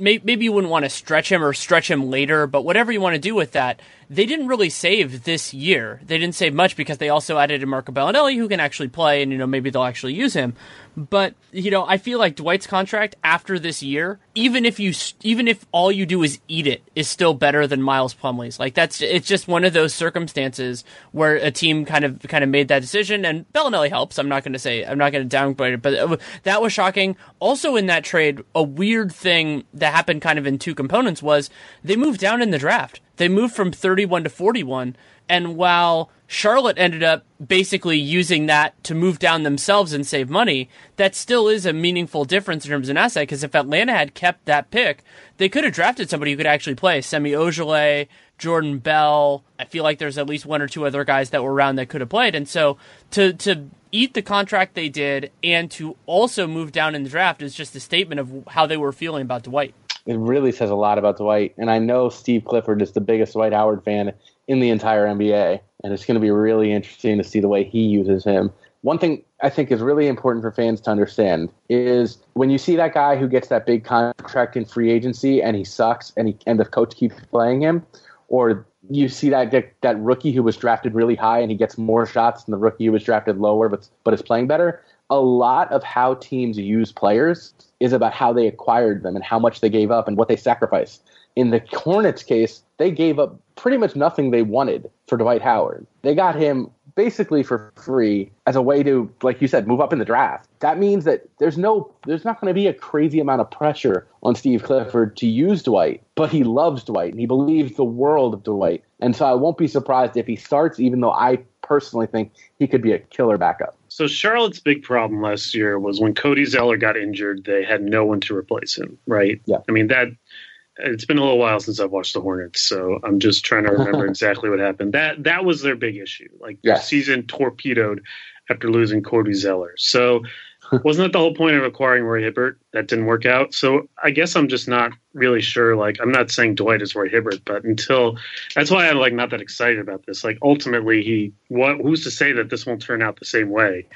[0.00, 3.14] maybe you wouldn't want to stretch him or stretch him later, but whatever you want
[3.14, 6.00] to do with that, they didn't really save this year.
[6.04, 9.30] They didn't save much because they also added Marco Belinelli, who can actually play, and
[9.30, 10.54] you know maybe they'll actually use him.
[10.96, 14.92] But you know, I feel like Dwight's contract after this year, even if you
[15.22, 18.58] even if all you do is eat it, is still better than Miles Plumlee's.
[18.58, 22.50] Like that's it's just one of those circumstances where a team kind of kind of
[22.50, 24.18] made that decision, and Belinelli helps.
[24.18, 26.72] I'm not going to say I'm not going to downgrade it, but uh, that was
[26.72, 27.16] shocking.
[27.38, 31.48] Also in that trade, a weird thing that happened kind of in two components was
[31.84, 33.00] they moved down in the draft.
[33.20, 34.96] They moved from 31 to 41.
[35.28, 40.70] And while Charlotte ended up basically using that to move down themselves and save money,
[40.96, 43.24] that still is a meaningful difference in terms of an asset.
[43.24, 45.04] Because if Atlanta had kept that pick,
[45.36, 49.44] they could have drafted somebody who could actually play Semi Ojeleye, Jordan Bell.
[49.58, 51.90] I feel like there's at least one or two other guys that were around that
[51.90, 52.34] could have played.
[52.34, 52.78] And so
[53.10, 57.42] to to eat the contract they did and to also move down in the draft
[57.42, 59.74] is just a statement of how they were feeling about Dwight
[60.10, 61.54] it really says a lot about Dwight.
[61.56, 64.12] And I know Steve Clifford is the biggest Dwight Howard fan
[64.48, 67.62] in the entire NBA, and it's going to be really interesting to see the way
[67.62, 68.50] he uses him.
[68.82, 72.74] One thing I think is really important for fans to understand is when you see
[72.74, 76.38] that guy who gets that big contract in free agency and he sucks and he
[76.44, 77.86] and the coach keeps playing him,
[78.28, 82.04] or you see that that rookie who was drafted really high and he gets more
[82.04, 84.82] shots than the rookie who was drafted lower but but is playing better.
[85.08, 89.38] A lot of how teams use players is about how they acquired them and how
[89.38, 91.02] much they gave up and what they sacrificed.
[91.36, 95.86] In the Hornets case, they gave up pretty much nothing they wanted for Dwight Howard.
[96.02, 99.92] They got him basically for free as a way to, like you said, move up
[99.92, 100.48] in the draft.
[100.58, 104.06] That means that there's no, there's not going to be a crazy amount of pressure
[104.22, 108.34] on Steve Clifford to use Dwight, but he loves Dwight and he believes the world
[108.34, 108.84] of Dwight.
[109.00, 112.66] And so I won't be surprised if he starts, even though I personally think he
[112.66, 113.76] could be a killer backup.
[113.90, 118.04] So Charlotte's big problem last year was when Cody Zeller got injured, they had no
[118.04, 119.42] one to replace him, right?
[119.46, 119.58] Yeah.
[119.68, 120.08] I mean that
[120.76, 123.72] it's been a little while since I've watched the Hornets, so I'm just trying to
[123.72, 124.94] remember exactly what happened.
[124.94, 126.28] That that was their big issue.
[126.40, 126.78] Like yes.
[126.78, 128.02] their season torpedoed
[128.48, 129.74] after losing Cody Zeller.
[129.76, 130.22] So
[130.84, 132.60] wasn't that the whole point of acquiring Roy Hibbert?
[132.72, 133.52] That didn't work out.
[133.52, 135.76] So I guess I'm just not really sure.
[135.76, 138.16] Like I'm not saying Dwight is Roy Hibbert, but until
[138.54, 140.22] that's why I'm like not that excited about this.
[140.22, 143.86] Like ultimately, he what who's to say that this won't turn out the same way?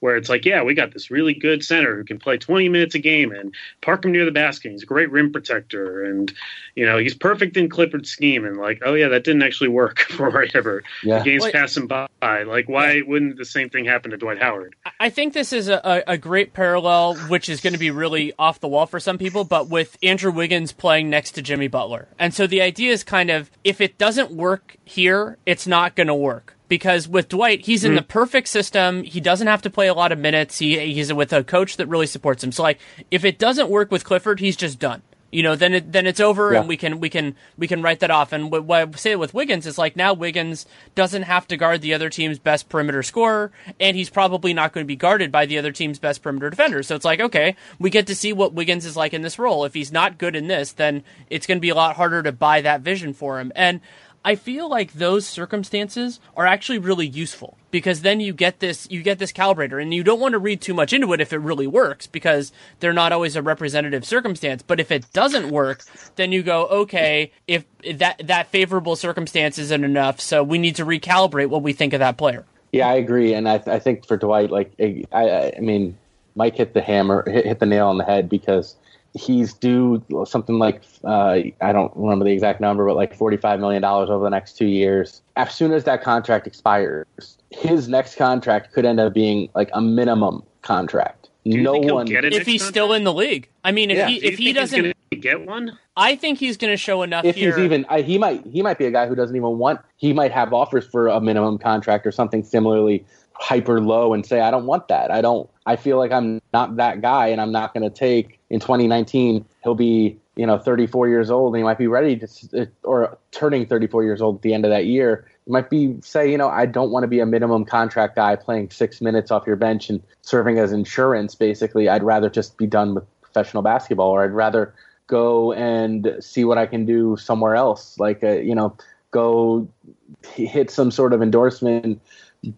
[0.00, 2.94] Where it's like, yeah, we got this really good center who can play 20 minutes
[2.94, 4.72] a game and park him near the basket.
[4.72, 6.32] He's a great rim protector, and
[6.74, 8.44] you know he's perfect in Clifford's scheme.
[8.44, 10.84] And like, oh yeah, that didn't actually work for Roy Hibbert.
[11.02, 11.18] Yeah.
[11.18, 12.08] The game's Well, passing by.
[12.20, 14.74] Like, why wouldn't the same thing happen to Dwight Howard?
[14.98, 18.23] I think this is a, a, a great parallel, which is going to be really
[18.38, 22.08] off the wall for some people, but with Andrew Wiggins playing next to Jimmy Butler.
[22.18, 26.06] And so the idea is kind of if it doesn't work here, it's not going
[26.06, 26.56] to work.
[26.66, 27.96] Because with Dwight, he's in hmm.
[27.96, 29.02] the perfect system.
[29.02, 30.58] He doesn't have to play a lot of minutes.
[30.58, 32.52] He he's with a coach that really supports him.
[32.52, 35.02] So like, if it doesn't work with Clifford, he's just done.
[35.34, 36.60] You know, then it, then it's over, Yeah.
[36.60, 38.32] and we can we can we can write that off.
[38.32, 41.80] And what, what I say with Wiggins is like now Wiggins doesn't have to guard
[41.80, 45.44] the other team's best perimeter scorer, and he's probably not going to be guarded by
[45.46, 46.82] the other team's best perimeter defender.
[46.82, 49.64] So it's like okay, we get to see what Wiggins is like in this role.
[49.64, 52.30] If he's not good in this, then it's going to be a lot harder to
[52.32, 53.50] buy that vision for him.
[53.56, 53.80] And
[54.24, 59.02] I feel like those circumstances are actually really useful because then you get this you
[59.02, 61.38] get this calibrator and you don't want to read too much into it if it
[61.38, 64.62] really works because they're not always a representative circumstance.
[64.62, 65.84] But if it doesn't work
[66.16, 67.64] then you go okay if
[67.96, 72.00] that that favorable circumstance isn't enough so we need to recalibrate what we think of
[72.00, 72.44] that player.
[72.74, 75.96] Yeah, I agree, and I, I think for Dwight, like I, I mean,
[76.34, 78.74] Mike hit the hammer, hit, hit the nail on the head because
[79.14, 83.80] he's due something like uh, I don't remember the exact number, but like forty-five million
[83.80, 85.22] dollars over the next two years.
[85.36, 87.06] As soon as that contract expires,
[87.50, 91.30] his next contract could end up being like a minimum contract.
[91.46, 92.08] No one.
[92.10, 92.62] if he's contract?
[92.62, 94.08] still in the league i mean if Yeah.
[94.08, 95.78] he Do if he doesn't get one?
[95.94, 98.62] i think he's going to show enough if here he's even, I, he might he
[98.62, 99.80] might be a guy who doesn't even want.
[99.96, 104.40] He might have offers for a minimum contract or something similarly hyper low and say,
[104.40, 105.10] I don't want that.
[105.10, 105.48] I don't.
[105.66, 109.44] I feel like I'm not that guy, and I'm not going to take in 2019.
[109.64, 113.66] He'll be you know 34 years old, and he might be ready to or turning
[113.66, 115.26] 34 years old at the end of that year.
[115.44, 118.36] He might be say, you know, I don't want to be a minimum contract guy
[118.36, 121.34] playing six minutes off your bench and serving as insurance.
[121.34, 124.72] Basically, I'd rather just be done with professional basketball, or I'd rather
[125.06, 127.98] go and see what I can do somewhere else.
[127.98, 128.74] Like, uh, you know,
[129.10, 129.68] go
[130.32, 132.00] hit some sort of endorsement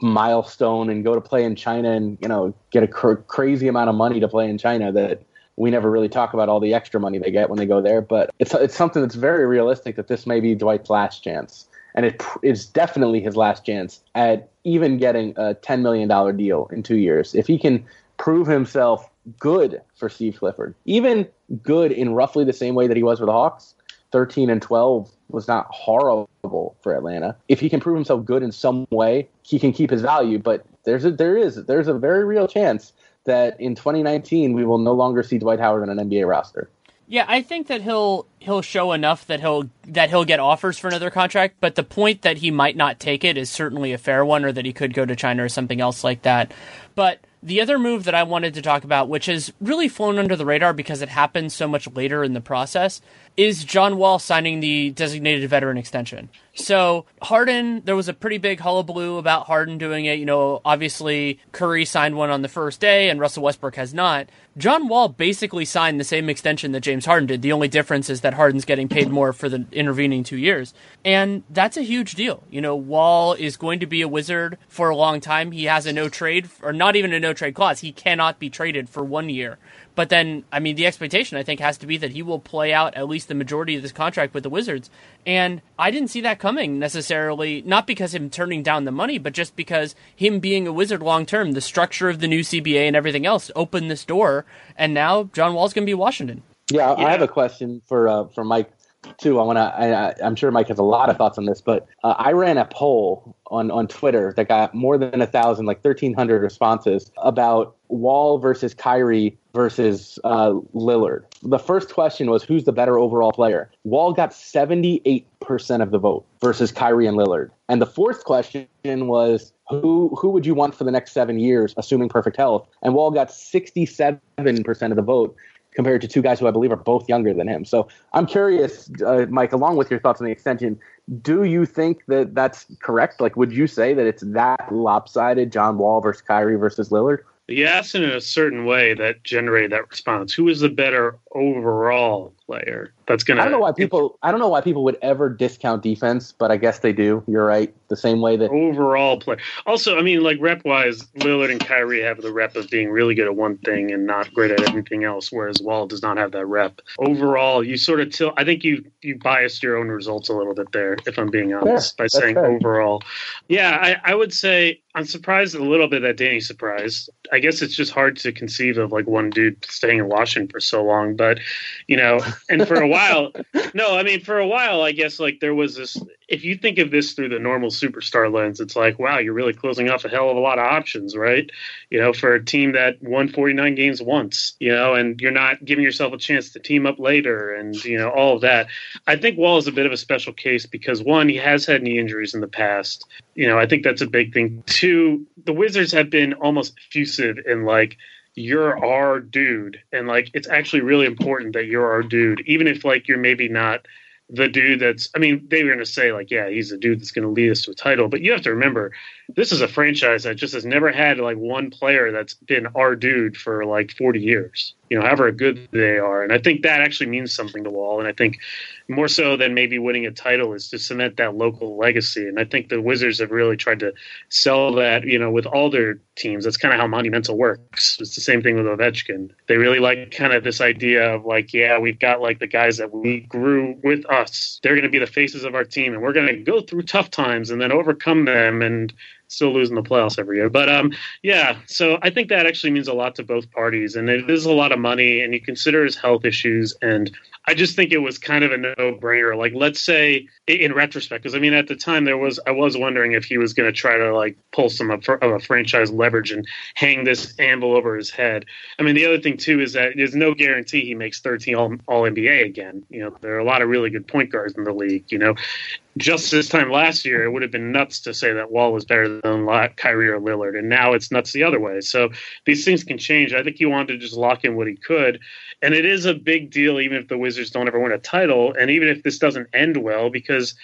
[0.01, 3.89] milestone and go to play in China and, you know, get a cr- crazy amount
[3.89, 5.23] of money to play in China that
[5.57, 8.01] we never really talk about all the extra money they get when they go there.
[8.01, 11.67] But it's, it's something that's very realistic that this may be Dwight's last chance.
[11.95, 16.83] And it is definitely his last chance at even getting a $10 million deal in
[16.83, 17.35] two years.
[17.35, 17.85] If he can
[18.19, 21.27] prove himself good for Steve Clifford, even
[21.63, 23.75] good in roughly the same way that he was with the Hawks.
[24.13, 27.37] 13 and 12 was not horrible for Atlanta.
[27.49, 30.39] If he can prove himself good in some way, he can keep his value.
[30.39, 32.93] But there's a there is there's a very real chance
[33.27, 36.69] that in 2019 we will no longer see Dwight Howard on an NBA roster.
[37.09, 40.89] Yeah, I think that he'll he'll show enough that he'll that he'll get offers for
[40.89, 44.25] another contract, but the point that he might not take it is certainly a fair
[44.25, 46.53] one or that he could go to China or something else like that.
[46.97, 50.35] But the other move that I wanted to talk about, which has really flown under
[50.35, 53.01] the radar because it happened so much later in the process,
[53.37, 56.29] is John Wall signing the designated veteran extension.
[56.57, 60.19] So Harden, there was a pretty big hullabaloo about Harden doing it.
[60.19, 64.29] You know, obviously Curry signed one on the first day, and Russell Westbrook has not.
[64.57, 67.43] John Wall basically signed the same extension that James Harden did.
[67.43, 70.73] The only difference is that Harden's getting paid more for the intervening two years.
[71.05, 72.43] And that's a huge deal.
[72.51, 75.53] You know, Wall is going to be a wizard for a long time.
[75.53, 77.81] He has a no trade, or not even a no trade clause.
[77.81, 79.59] He cannot be traded for one year.
[79.97, 82.73] But then, I mean, the expectation I think has to be that he will play
[82.73, 84.91] out at least the majority of this contract with the Wizards.
[85.27, 89.33] And I didn't see that coming necessarily, not because him turning down the money, but
[89.33, 92.95] just because him being a Wizard long term, the structure of the new CBA and
[92.95, 94.45] everything else opened this door.
[94.77, 96.43] And now John Wall's going to be Washington.
[96.71, 98.76] Yeah, I have a question for uh, for Mike
[99.19, 99.41] too.
[99.41, 99.63] I want to.
[99.63, 102.59] I, I'm sure Mike has a lot of thoughts on this, but uh, I ran
[102.59, 107.77] a poll on on Twitter that got more than a thousand, like 1,300 responses about
[107.89, 111.25] Wall versus Kyrie versus uh, Lillard.
[111.43, 113.71] The first question was who's the better overall player.
[113.85, 118.67] Wall got 78 percent of the vote versus Kyrie and Lillard, and the fourth question
[118.85, 122.69] was who who would you want for the next seven years, assuming perfect health.
[122.83, 124.21] And Wall got 67
[124.65, 125.37] percent of the vote
[125.77, 127.65] compared to two guys who I believe are both younger than him.
[127.65, 130.81] So I'm curious, uh, Mike, along with your thoughts on the extension,
[131.23, 133.21] do you think that that's correct?
[133.21, 137.19] Like, would you say that it's that lopsided, John Wall versus Kyrie versus Lillard?
[137.49, 140.35] Asked in a certain way that generated that response.
[140.35, 142.93] Who is the better overall player?
[143.07, 143.41] That's gonna.
[143.41, 144.19] I don't know why people.
[144.23, 147.23] I don't know why people would ever discount defense, but I guess they do.
[147.29, 147.73] You're right.
[147.89, 149.37] The same way that overall play.
[149.65, 153.15] Also, I mean, like rep wise, Lillard and Kyrie have the rep of being really
[153.15, 156.33] good at one thing and not great at everything else, whereas Wall does not have
[156.33, 156.81] that rep.
[156.99, 158.35] Overall, you sort of tilt.
[158.37, 161.55] I think you you biased your own results a little bit there, if I'm being
[161.55, 162.47] honest, by that's saying fair.
[162.47, 163.03] overall.
[163.49, 167.11] Yeah, I, I would say I'm surprised a little bit that Danny's surprised.
[167.31, 170.59] I guess it's just hard to conceive of like one dude staying in Washington for
[170.59, 171.26] so long, but
[171.87, 173.33] you know, and for a while,
[173.75, 175.97] no, I mean, for a while, I guess like there was this.
[176.29, 179.53] If you think of this through the normal superstar lens, it's like, wow, you're really
[179.53, 181.49] closing off a hell of a lot of options, right?
[181.91, 185.65] You know, for a team that won 49 games once, you know, and you're not
[185.65, 188.69] giving yourself a chance to team up later, and you know all of that.
[189.07, 191.83] I think Wall is a bit of a special case because one, he has had
[191.83, 193.07] knee injuries in the past.
[193.35, 194.63] You know, I think that's a big thing.
[194.67, 197.97] Two, the Wizards have been almost effusive in like
[198.37, 202.85] you're our dude, and like it's actually really important that you're our dude, even if
[202.85, 203.87] like you're maybe not
[204.29, 207.13] the dude that's I mean, they were gonna say like, yeah, he's the dude that's
[207.13, 208.93] gonna lead us to a title, but you have to remember
[209.35, 212.95] this is a franchise that just has never had like one player that's been our
[212.95, 214.75] dude for like 40 years.
[214.89, 217.99] You know, however good they are, and I think that actually means something to Wall.
[217.99, 218.39] And I think
[218.89, 222.29] more so than maybe winning a title is to cement that local legacy.
[222.29, 223.93] And I think the Wizards have really tried to
[224.29, 225.05] sell that.
[225.05, 227.99] You know, with all their teams, that's kind of how Monumental works.
[228.01, 229.31] It's the same thing with Ovechkin.
[229.49, 232.77] They really like kind of this idea of like, yeah, we've got like the guys
[232.79, 234.61] that we grew with us.
[234.63, 236.83] They're going to be the faces of our team, and we're going to go through
[236.83, 238.93] tough times and then overcome them and
[239.29, 240.49] still losing the playoffs every year.
[240.49, 244.09] But um, yeah, so I think that actually means a lot to both parties, and
[244.09, 245.21] it is a lot of money.
[245.21, 247.11] And you consider his health issues, and
[247.49, 249.37] I just think it was kind of a no-brainer.
[249.37, 252.77] Like, let's say in retrospect, because I mean, at the time there was, I was
[252.77, 256.33] wondering if he was going to try to like pull some of a franchise leverage
[256.33, 258.45] and hang this anvil over his head.
[258.79, 261.75] I mean, the other thing too is that there's no guarantee he makes 13 all,
[261.87, 262.85] all NBA again.
[262.91, 265.05] You know, there are a lot of really good point guards in the league.
[265.09, 265.35] You know,
[265.97, 268.85] just this time last year, it would have been nuts to say that Wall was
[268.85, 271.81] better than Kyrie or Lillard, and now it's nuts the other way.
[271.81, 272.11] So
[272.45, 273.33] these things can change.
[273.33, 275.21] I think he wanted to just lock in what he could,
[275.63, 278.55] and it is a big deal, even if the Wizards don't ever win a title,
[278.59, 280.55] and even if this doesn't end well, because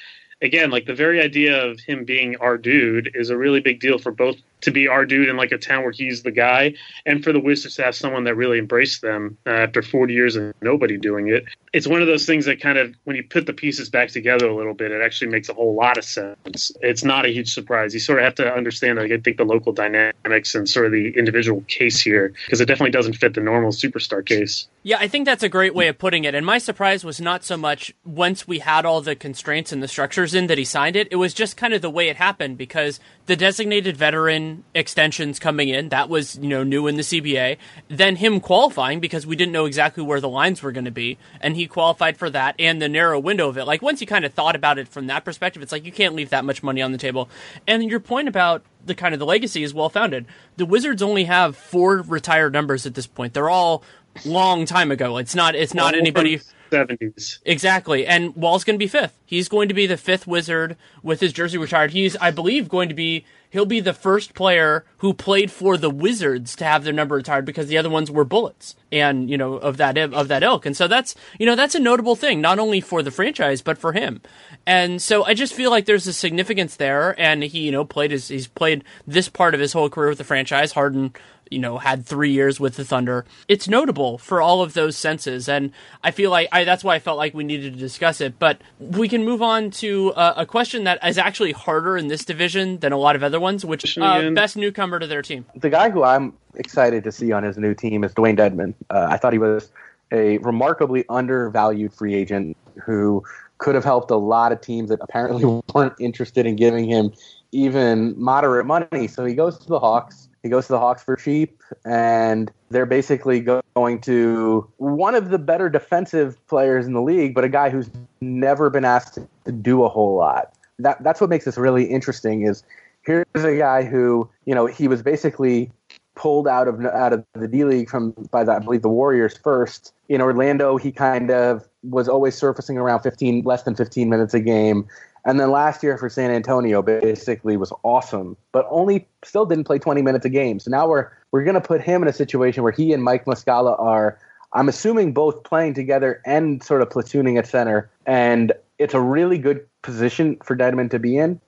[0.42, 3.98] again, like the very idea of him being our dude is a really big deal
[3.98, 6.74] for both to be our dude in like a town where he's the guy,
[7.06, 10.36] and for the Wizards to have someone that really embraced them uh, after 40 years
[10.36, 11.44] of nobody doing it.
[11.72, 14.46] It's one of those things that kind of, when you put the pieces back together
[14.46, 16.70] a little bit, it actually makes a whole lot of sense.
[16.82, 17.94] It's not a huge surprise.
[17.94, 20.92] You sort of have to understand, like, I think the local dynamics and sort of
[20.92, 24.68] the individual case here, because it definitely doesn't fit the normal superstar case.
[24.82, 26.34] Yeah, I think that's a great way of putting it.
[26.34, 29.88] And my surprise was not so much once we had all the constraints and the
[29.88, 31.08] structures in that he signed it.
[31.10, 35.68] It was just kind of the way it happened because the designated veteran extensions coming
[35.68, 35.90] in.
[35.90, 37.56] That was, you know, new in the CBA.
[37.88, 41.18] Then him qualifying because we didn't know exactly where the lines were going to be.
[41.40, 43.64] And he qualified for that and the narrow window of it.
[43.64, 46.14] Like, once you kind of thought about it from that perspective, it's like you can't
[46.14, 47.28] leave that much money on the table.
[47.66, 50.26] And your point about the kind of the legacy is well founded.
[50.56, 53.34] The Wizards only have four retired numbers at this point.
[53.34, 53.84] They're all
[54.24, 55.16] long time ago.
[55.18, 56.40] It's not, it's not anybody.
[56.72, 57.38] 70s.
[57.44, 58.06] Exactly.
[58.06, 59.18] And Wall's going to be fifth.
[59.26, 61.92] He's going to be the fifth wizard with his jersey retired.
[61.92, 65.90] He's, I believe, going to be he'll be the first player who played for the
[65.90, 69.54] Wizards to have their number retired because the other ones were Bullets and you know
[69.54, 70.66] of that of that ilk.
[70.66, 73.78] And so that's you know that's a notable thing not only for the franchise but
[73.78, 74.20] for him.
[74.66, 77.18] And so I just feel like there's a significance there.
[77.20, 80.18] And he you know played his he's played this part of his whole career with
[80.18, 80.72] the franchise.
[80.72, 81.12] Harden
[81.52, 83.24] you know had three years with the Thunder.
[83.46, 85.72] It's notable for all of those senses, and
[86.02, 88.38] I feel like I, that's why I felt like we needed to discuss it.
[88.38, 92.24] But we can move on to uh, a question that is actually harder in this
[92.24, 93.64] division than a lot of other ones.
[93.64, 95.44] Which uh, best newcomer to their team?
[95.54, 98.74] The guy who I'm excited to see on his new team is Dwayne Dedmon.
[98.90, 99.70] Uh, I thought he was
[100.10, 103.22] a remarkably undervalued free agent who
[103.58, 105.44] could have helped a lot of teams that apparently
[105.74, 107.12] weren't interested in giving him
[107.52, 109.06] even moderate money.
[109.06, 112.86] So he goes to the Hawks he goes to the Hawks for cheap, and they're
[112.86, 117.70] basically going to one of the better defensive players in the league, but a guy
[117.70, 117.90] who's
[118.20, 120.52] never been asked to do a whole lot.
[120.78, 122.42] That that's what makes this really interesting.
[122.42, 122.64] Is
[123.02, 125.70] here's a guy who you know he was basically
[126.14, 129.36] pulled out of out of the D League from by the, I believe the Warriors
[129.36, 129.94] first.
[130.08, 134.40] In Orlando, he kind of was always surfacing around 15 less than 15 minutes a
[134.40, 134.86] game.
[135.24, 139.78] And then last year for San Antonio basically was awesome, but only still didn't play
[139.78, 140.58] 20 minutes a game.
[140.58, 143.24] So now we're we're going to put him in a situation where he and Mike
[143.24, 144.18] Muscala are
[144.52, 149.38] I'm assuming both playing together and sort of platooning at center and it's a really
[149.38, 151.40] good position for Dedmon to be in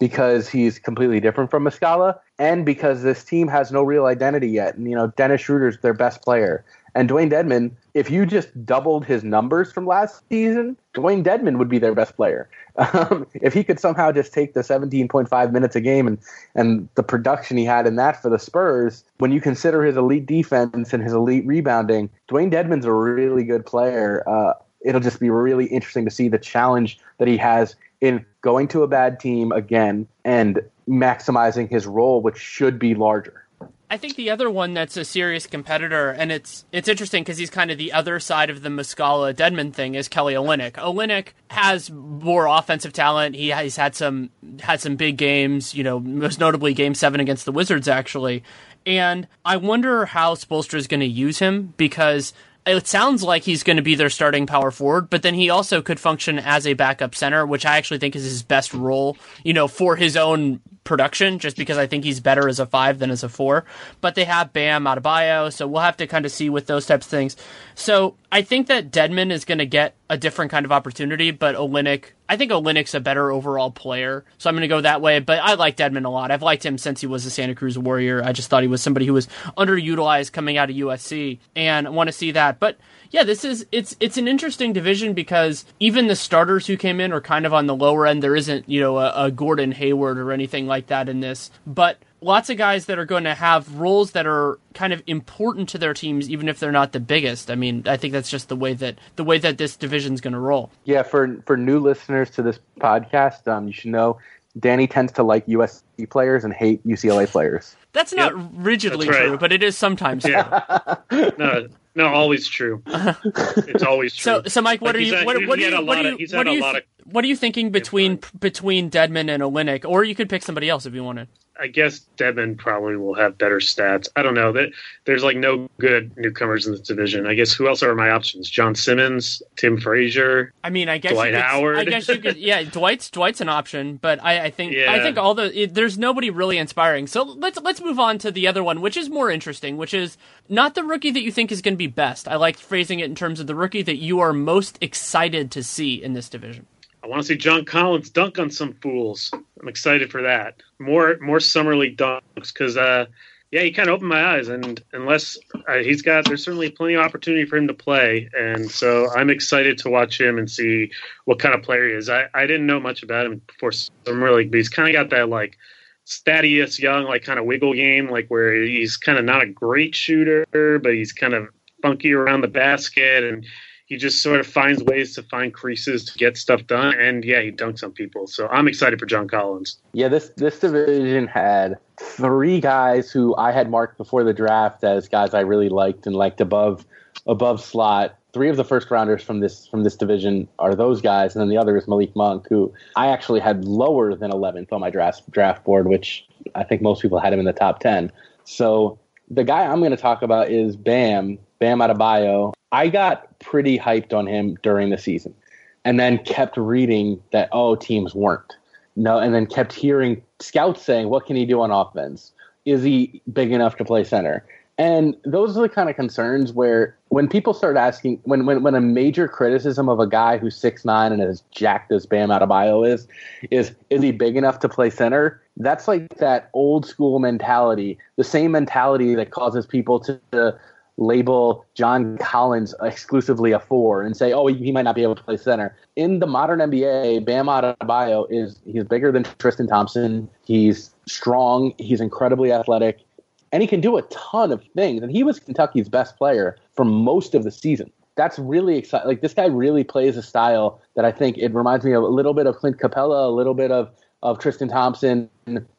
[0.00, 4.74] because he's completely different from Muscala and because this team has no real identity yet.
[4.74, 6.64] And you know, Dennis Schroeder's their best player.
[6.94, 11.68] And Dwayne Dedmon, if you just doubled his numbers from last season, Dwayne Dedmon would
[11.68, 12.48] be their best player.
[12.80, 16.18] Um, if he could somehow just take the 17.5 minutes a game and,
[16.54, 20.24] and the production he had in that for the Spurs, when you consider his elite
[20.24, 24.26] defense and his elite rebounding, Dwayne Dedmon's a really good player.
[24.26, 28.66] Uh, it'll just be really interesting to see the challenge that he has in going
[28.68, 33.44] to a bad team again and maximizing his role, which should be larger.
[33.92, 37.50] I think the other one that's a serious competitor, and it's it's interesting because he's
[37.50, 40.74] kind of the other side of the Muscala Dedmon thing, is Kelly Olynyk.
[40.74, 43.34] Olynyk has more offensive talent.
[43.34, 44.30] He has had some
[44.60, 45.74] had some big games.
[45.74, 48.44] You know, most notably Game Seven against the Wizards, actually.
[48.86, 52.32] And I wonder how Spoelstra is going to use him because
[52.66, 55.80] it sounds like he's going to be their starting power forward, but then he also
[55.82, 59.52] could function as a backup center, which I actually think is his best role, you
[59.52, 63.10] know, for his own production just because I think he's better as a five than
[63.10, 63.64] as a four.
[64.00, 67.06] But they have Bam Adebayo, so we'll have to kind of see with those types
[67.06, 67.36] of things.
[67.74, 71.54] So I think that Dedmon is going to get a different kind of opportunity, but
[71.54, 75.18] Olynyk, I think Olynyk's a better overall player, so I'm going to go that way.
[75.18, 76.30] But I like Dedmon a lot.
[76.30, 78.22] I've liked him since he was a Santa Cruz Warrior.
[78.24, 79.26] I just thought he was somebody who was
[79.58, 82.60] underutilized coming out of USC, and I want to see that.
[82.60, 82.78] But
[83.10, 87.12] yeah, this is it's it's an interesting division because even the starters who came in
[87.12, 88.22] are kind of on the lower end.
[88.22, 91.98] There isn't you know a, a Gordon Hayward or anything like that in this, but
[92.20, 95.78] lots of guys that are going to have roles that are kind of important to
[95.78, 97.50] their teams, even if they're not the biggest.
[97.50, 100.32] I mean, I think that's just the way that the way that this division's going
[100.32, 100.70] to roll.
[100.84, 104.18] Yeah, for for new listeners to this podcast, um, you should know
[104.58, 107.76] Danny tends to like USC players and hate UCLA players.
[107.92, 109.26] That's not yep, rigidly that's right.
[109.28, 110.24] true, but it is sometimes.
[110.24, 110.96] Yeah.
[111.10, 112.82] no, no, always true.
[112.86, 114.42] it's always true.
[114.42, 115.24] So, so Mike, what like are you?
[115.24, 115.84] What, what, are you?
[115.84, 116.28] What are you?
[116.30, 116.80] What are you?
[117.04, 119.84] What are you thinking between between Dedmon and Olynyk?
[119.88, 121.28] Or you could pick somebody else if you wanted.
[121.60, 124.08] I guess Dedmon probably will have better stats.
[124.16, 124.70] I don't know that
[125.04, 127.26] there's like no good newcomers in this division.
[127.26, 128.48] I guess who else are my options?
[128.48, 130.52] John Simmons, Tim Frazier.
[130.64, 131.76] I mean, I guess Dwight could, Howard.
[131.76, 132.38] I guess you could.
[132.38, 134.90] Yeah, Dwight's Dwight's an option, but I, I think yeah.
[134.90, 137.06] I think all the it, there's nobody really inspiring.
[137.06, 140.16] So let's let's move on to the other one, which is more interesting, which is
[140.48, 142.26] not the rookie that you think is going to be best.
[142.26, 145.62] I like phrasing it in terms of the rookie that you are most excited to
[145.62, 146.66] see in this division.
[147.02, 149.30] I want to see John Collins dunk on some fools.
[149.32, 150.62] I'm excited for that.
[150.78, 153.06] More more summer league dunks because uh,
[153.50, 154.48] yeah, he kind of opened my eyes.
[154.48, 155.36] And unless
[155.68, 158.28] uh, he's got, there's certainly plenty of opportunity for him to play.
[158.36, 160.92] And so I'm excited to watch him and see
[161.24, 162.08] what kind of player he is.
[162.08, 165.10] I, I didn't know much about him before summer league, but he's kind of got
[165.16, 165.58] that like
[166.06, 169.94] Thaddeus Young like kind of wiggle game, like where he's kind of not a great
[169.94, 171.48] shooter, but he's kind of
[171.82, 173.46] funky around the basket and
[173.90, 176.94] he just sort of finds ways to find creases to get stuff done.
[176.94, 178.28] And yeah, he dunks on people.
[178.28, 179.78] So I'm excited for John Collins.
[179.92, 185.08] Yeah, this this division had three guys who I had marked before the draft as
[185.08, 186.86] guys I really liked and liked above
[187.26, 188.16] above slot.
[188.32, 191.48] Three of the first rounders from this from this division are those guys, and then
[191.48, 195.28] the other is Malik Monk, who I actually had lower than 11th on my draft
[195.32, 196.24] draft board, which
[196.54, 198.12] I think most people had him in the top 10.
[198.44, 202.52] So the guy I'm going to talk about is Bam Bam Adebayo.
[202.72, 205.34] I got pretty hyped on him during the season,
[205.84, 208.56] and then kept reading that oh teams weren't
[208.96, 212.32] no, and then kept hearing scouts saying what can he do on offense?
[212.64, 214.44] Is he big enough to play center?
[214.76, 218.74] And those are the kind of concerns where when people start asking, when, when, when
[218.74, 222.86] a major criticism of a guy who's six nine and as jacked as Bam Adebayo
[222.86, 223.06] is,
[223.50, 225.40] is is he big enough to play center?
[225.56, 230.58] That's like that old school mentality, the same mentality that causes people to, to
[231.00, 235.22] label John Collins exclusively a four and say, oh, he might not be able to
[235.22, 235.74] play center.
[235.96, 240.28] In the modern NBA, Bam Adebayo is he's bigger than Tristan Thompson.
[240.44, 241.74] He's strong.
[241.78, 243.00] He's incredibly athletic,
[243.50, 245.02] and he can do a ton of things.
[245.02, 247.90] And he was Kentucky's best player for most of the season.
[248.16, 249.08] That's really exciting.
[249.08, 252.08] Like this guy really plays a style that I think it reminds me of a
[252.08, 253.90] little bit of Clint Capela, a little bit of
[254.22, 255.30] of Tristan Thompson.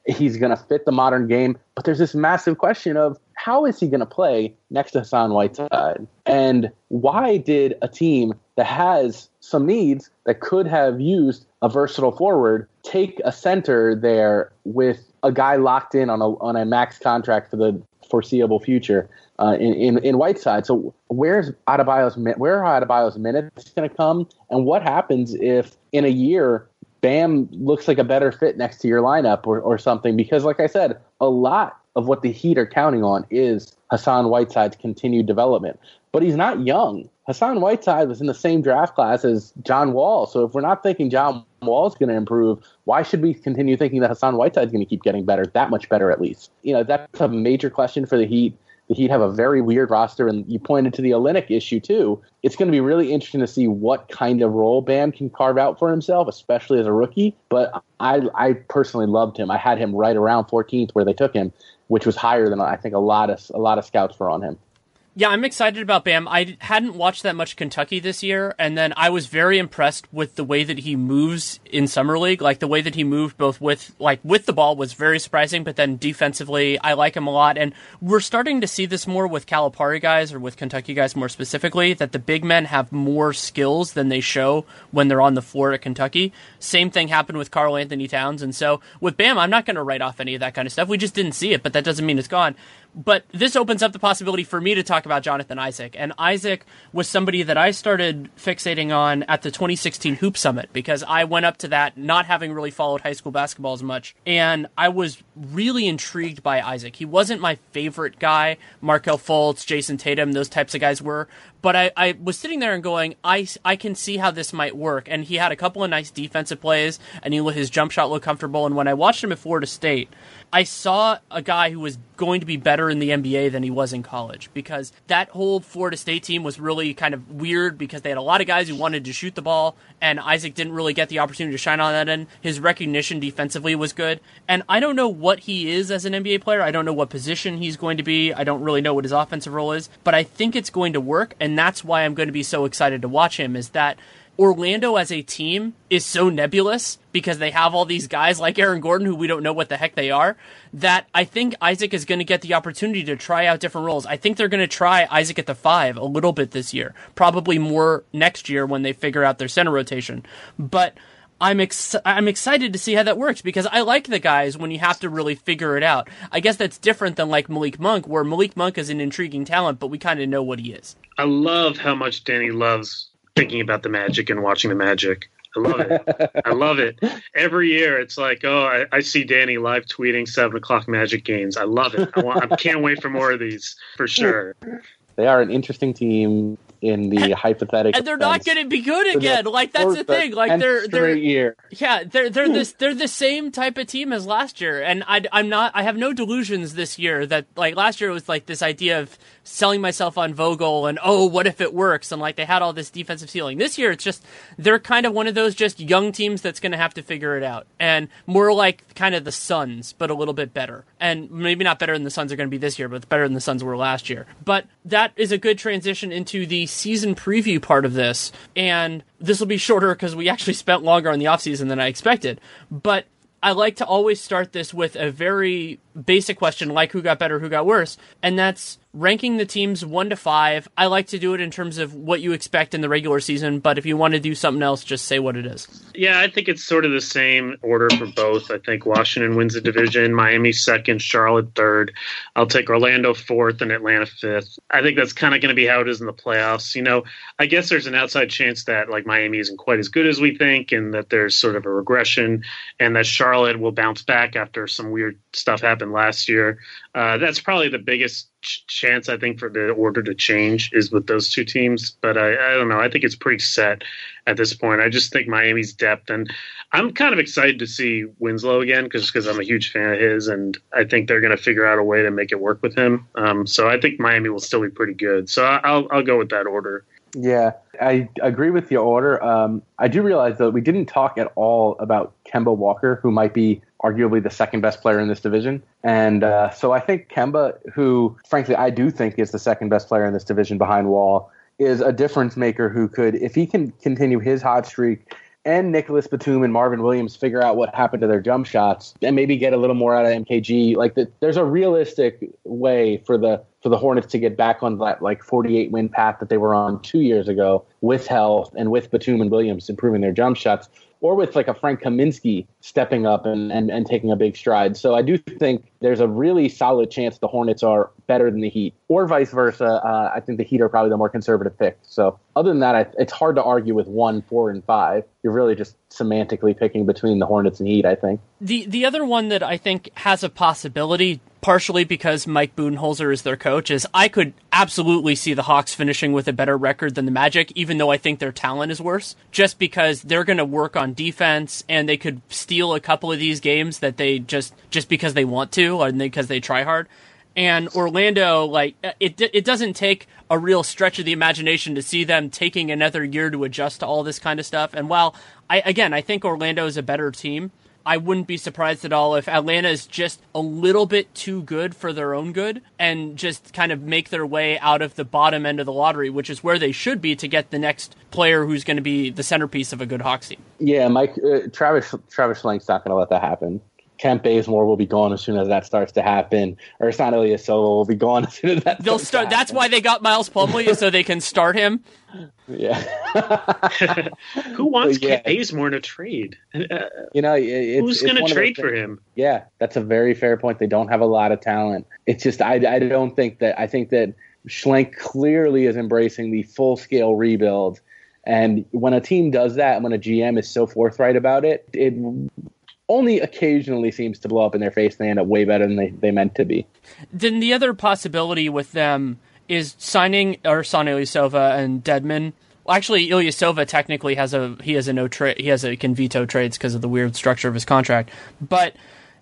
[0.08, 3.80] He's going to fit the modern game, but there's this massive question of how is
[3.80, 6.06] he going to play next to Hassan Whiteside?
[6.28, 12.12] And why did a team that has some needs that could have used a versatile
[12.12, 17.00] forward take a center there with a guy locked in on a on a max
[17.00, 20.68] contract for the foreseeable future uh, in, in in Whiteside?
[20.68, 24.30] So where's Adebayo's where are Adebayo's minutes going to come?
[24.52, 26.68] And what happens if in a year
[27.02, 30.16] Bam looks like a better fit next to your lineup or, or something?
[30.16, 34.30] Because like I said, a lot of what the Heat are counting on is Hassan
[34.30, 35.80] Whiteside's continued development.
[36.12, 37.10] But he's not young.
[37.28, 40.26] Hassan Whiteside was in the same draft class as John Wall.
[40.26, 43.78] So if we're not thinking John Wall is going to improve, why should we continue
[43.78, 46.52] thinking that Hassan Whiteside is going to keep getting better, that much better at least?
[46.64, 48.58] You know, that's a major question for the Heat.
[48.92, 52.22] The Heat have a very weird roster, and you pointed to the Olynyk issue too.
[52.44, 55.58] It's going to be really interesting to see what kind of role Bam can carve
[55.58, 57.34] out for himself, especially as a rookie.
[57.48, 57.72] But
[58.02, 59.50] I, I personally loved him.
[59.50, 61.54] I had him right around 14th where they took him,
[61.88, 64.42] which was higher than I think a lot of a lot of scouts were on
[64.42, 64.60] him.
[65.14, 66.26] Yeah, I'm excited about Bam.
[66.30, 70.36] I hadn't watched that much Kentucky this year, and then I was very impressed with
[70.36, 72.42] the way that he moves in summer league.
[72.42, 75.66] Like the way that he moved both with like with the ball was very surprising,
[75.66, 77.58] but then defensively, I like him a lot.
[77.58, 81.28] And we're starting to see this more with Calipari guys or with Kentucky guys more
[81.28, 85.42] specifically that the big men have more skills than they show when they're on the
[85.42, 86.32] floor at Kentucky.
[86.58, 90.02] Same thing happened with Karl-Anthony Towns, and so with Bam, I'm not going to write
[90.02, 90.88] off any of that kind of stuff.
[90.88, 92.56] We just didn't see it, but that doesn't mean it's gone.
[92.94, 95.96] But this opens up the possibility for me to talk about Jonathan Isaac.
[95.98, 101.02] And Isaac was somebody that I started fixating on at the 2016 Hoop Summit because
[101.04, 104.14] I went up to that not having really followed high school basketball as much.
[104.26, 106.98] And I was really intrigued by Isaac.
[106.98, 108.58] He wasn't my favorite guy.
[108.82, 111.30] Markelle Fultz, Jayson Tatum, those types of guys were.
[111.62, 114.76] But I, I was sitting there and going, I, I can see how this might
[114.76, 115.08] work.
[115.08, 118.26] And he had a couple of nice defensive plays, and he, his jump shot looked
[118.26, 118.66] comfortable.
[118.66, 120.10] And when I watched him at Florida State,
[120.54, 123.72] I saw a guy who was going to be better in the NBA than he
[123.72, 128.02] was in college because that whole Florida State team was really kind of weird because
[128.02, 130.74] they had a lot of guys who wanted to shoot the ball, and Isaac didn't
[130.74, 132.28] really get the opportunity to shine on that end.
[132.42, 136.42] His recognition defensively was good, and I don't know what he is as an NBA
[136.42, 136.62] player.
[136.62, 138.34] I don't know what position he's going to be.
[138.34, 141.02] I don't really know what his offensive role is, but I think it's going to
[141.02, 143.56] work, and that's why I'm going to be so excited to watch him.
[143.56, 143.98] Is that
[144.42, 148.82] Orlando as a team is so nebulous because they have all these guys like Aaron
[148.82, 150.36] Gordon who we don't know what the heck they are
[150.74, 154.08] that I think Isaac is going to get the opportunity to try out different roles.
[154.08, 156.96] I think they're going to try Isaac at the 5 a little bit this year.
[157.14, 160.26] Probably more next year when they figure out their center rotation.
[160.58, 160.98] But
[161.40, 164.72] I'm ex- I'm excited to see how that works because I like the guys when
[164.72, 166.10] you have to really figure it out.
[166.32, 169.80] I guess that's different than like Malik Monk, where Malik Monk is an intriguing talent,
[169.80, 170.96] but we kind of know what he is.
[171.20, 175.30] I love how much Danny loves thinking about the Magic and watching the Magic.
[175.56, 176.32] I love it.
[176.46, 177.00] I love it.
[177.36, 181.58] Every year, it's like, oh, I, I, see Danny live tweeting seven o'clock Magic games.
[181.58, 182.10] I love it.
[182.16, 184.56] I, want, I can't wait for more of these for sure.
[185.18, 187.98] They are an interesting team in the hypothetical.
[187.98, 189.46] And they're not going to be good again.
[189.46, 190.34] Like that's the thing.
[190.34, 191.56] Like they're they're year.
[191.70, 194.82] yeah they're they're this they're the same type of team as last year.
[194.82, 198.14] And I I'm not I have no delusions this year that like last year it
[198.14, 202.12] was like this idea of selling myself on Vogel and oh what if it works
[202.12, 203.60] and like they had all this defensive ceiling.
[203.60, 204.26] This year it's just
[204.58, 207.38] they're kind of one of those just young teams that's going to have to figure
[207.38, 210.84] it out and more like kind of the Suns but a little bit better.
[211.00, 213.24] And maybe not better than the Suns are going to be this year, but better
[213.24, 214.26] than the Suns were last year.
[214.44, 218.32] But that is a good transition into the season preview part of this.
[218.56, 221.88] And this will be shorter because we actually spent longer on the offseason than I
[221.88, 222.42] expected.
[222.70, 223.06] But
[223.44, 227.40] I like to always start this with a very basic question like who got better,
[227.40, 227.98] who got worse.
[228.22, 230.68] And that's ranking the teams one to five.
[230.78, 233.60] I like to do it in terms of what you expect in the regular season,
[233.60, 235.68] but if you want to do something else, just say what it is.
[235.96, 238.52] Yeah, I think it's sort of the same order for both.
[238.52, 241.94] I think Washington wins the division, Miami second, Charlotte third.
[242.36, 244.60] I'll take Orlando fourth and Atlanta fifth.
[244.70, 246.76] I think that's kind of going to be how it is in the playoffs.
[246.76, 247.04] You know,
[247.40, 250.38] I guess there's an outside chance that like Miami isn't quite as good as we
[250.38, 252.44] think and that there's sort of a regression
[252.80, 256.60] and that Charlotte will bounce back after some weird stuff happened last year.
[256.94, 260.92] Uh, that's probably the biggest ch- chance I think for the order to change is
[260.92, 261.92] with those two teams.
[262.02, 262.80] But I, I don't know.
[262.80, 263.84] I think it's pretty set
[264.28, 264.82] at this point.
[264.82, 266.32] I just think Miami's depth, and
[266.72, 270.00] I'm kind of excited to see Winslow again because because I'm a huge fan of
[270.00, 272.62] his, and I think they're going to figure out a way to make it work
[272.62, 273.08] with him.
[273.16, 275.30] Um, so I think Miami will still be pretty good.
[275.30, 276.86] So I'll I'll go with that order.
[277.14, 279.22] Yeah, I agree with your order.
[279.22, 283.34] Um, I do realize though we didn't talk at all about Kemba Walker, who might
[283.34, 285.62] be arguably the second best player in this division.
[285.84, 289.88] And uh, so I think Kemba, who frankly I do think is the second best
[289.88, 293.72] player in this division behind Wall, is a difference maker who could, if he can
[293.82, 295.14] continue his hot streak
[295.46, 299.16] and Nicolas Batum and Marvin Williams figure out what happened to their jump shots and
[299.16, 300.76] maybe get a little more out of MKG.
[300.76, 304.78] Like the, there's a realistic way for the for the Hornets to get back on
[304.80, 308.72] that like 48 win path that they were on two years ago with health and
[308.72, 310.70] with Batum and Williams improving their jump shots
[311.02, 314.78] or with like a Frank Kaminsky stepping up and, and, and taking a big stride.
[314.78, 318.50] So I do think there's a really solid chance the Hornets are better than the
[318.50, 319.66] Heat, or vice versa.
[319.66, 321.78] Uh, I think the Heat are probably the more conservative pick.
[321.82, 325.04] So other than that, it's hard to argue with one, four, and five.
[325.24, 327.86] You're really just semantically picking between the Hornets and Heat.
[327.86, 332.56] I think the the other one that I think has a possibility partially because Mike
[332.56, 336.56] Budenholzer is their coach, is I could absolutely see the Hawks finishing with a better
[336.56, 340.24] record than the Magic, even though I think their talent is worse, just because they're
[340.24, 343.98] going to work on defense and they could steal a couple of these games that
[343.98, 346.88] they just, just because they want to and because they try hard.
[347.36, 352.06] And Orlando, like, it, it doesn't take a real stretch of the imagination to see
[352.06, 354.74] them taking another year to adjust to all this kind of stuff.
[354.74, 355.14] And while
[355.50, 357.52] I, again, I think Orlando is a better team,
[357.86, 361.76] I wouldn't be surprised at all if Atlanta is just a little bit too good
[361.76, 365.46] for their own good and just kind of make their way out of the bottom
[365.46, 368.46] end of the lottery, which is where they should be to get the next player
[368.46, 370.40] who's going to be the centerpiece of a good Hawks team.
[370.60, 373.60] Yeah, Mike uh, Travis Travis Schlenk's not going to let that happen.
[374.02, 376.58] Kent Bazemore will be gone as soon as that starts to happen.
[376.82, 378.84] Ersan Ilyasova will be gone as soon as that.
[378.84, 379.30] They'll start.
[379.30, 381.84] That's why they got Miles Plumlee so they can start him.
[382.48, 382.82] Yeah.
[384.56, 385.22] Who wants But yeah.
[385.22, 386.36] Kent Bazemore in a trade?
[386.54, 386.60] Uh,
[387.14, 389.00] you know, it, it's, who's going to trade for him?
[389.14, 390.58] Yeah, that's a very fair point.
[390.58, 391.86] They don't have a lot of talent.
[392.08, 394.16] It's just I, I don't think that I think that
[394.48, 397.80] Schlenk clearly is embracing the full scale rebuild.
[398.24, 401.70] And when a team does that, and when a GM is so forthright about it,
[401.74, 401.94] it
[402.92, 404.98] only occasionally seems to blow up in their face.
[404.98, 406.68] And they end up way better than they, they meant to be.
[407.12, 412.34] Then the other possibility with them is signing Ersan Ilyasova and Dedmon.
[412.66, 415.96] Well, actually, Ilyasova technically has a he has a no trade he has a can
[415.96, 418.12] veto trades because of the weird structure of his contract.
[418.40, 418.76] But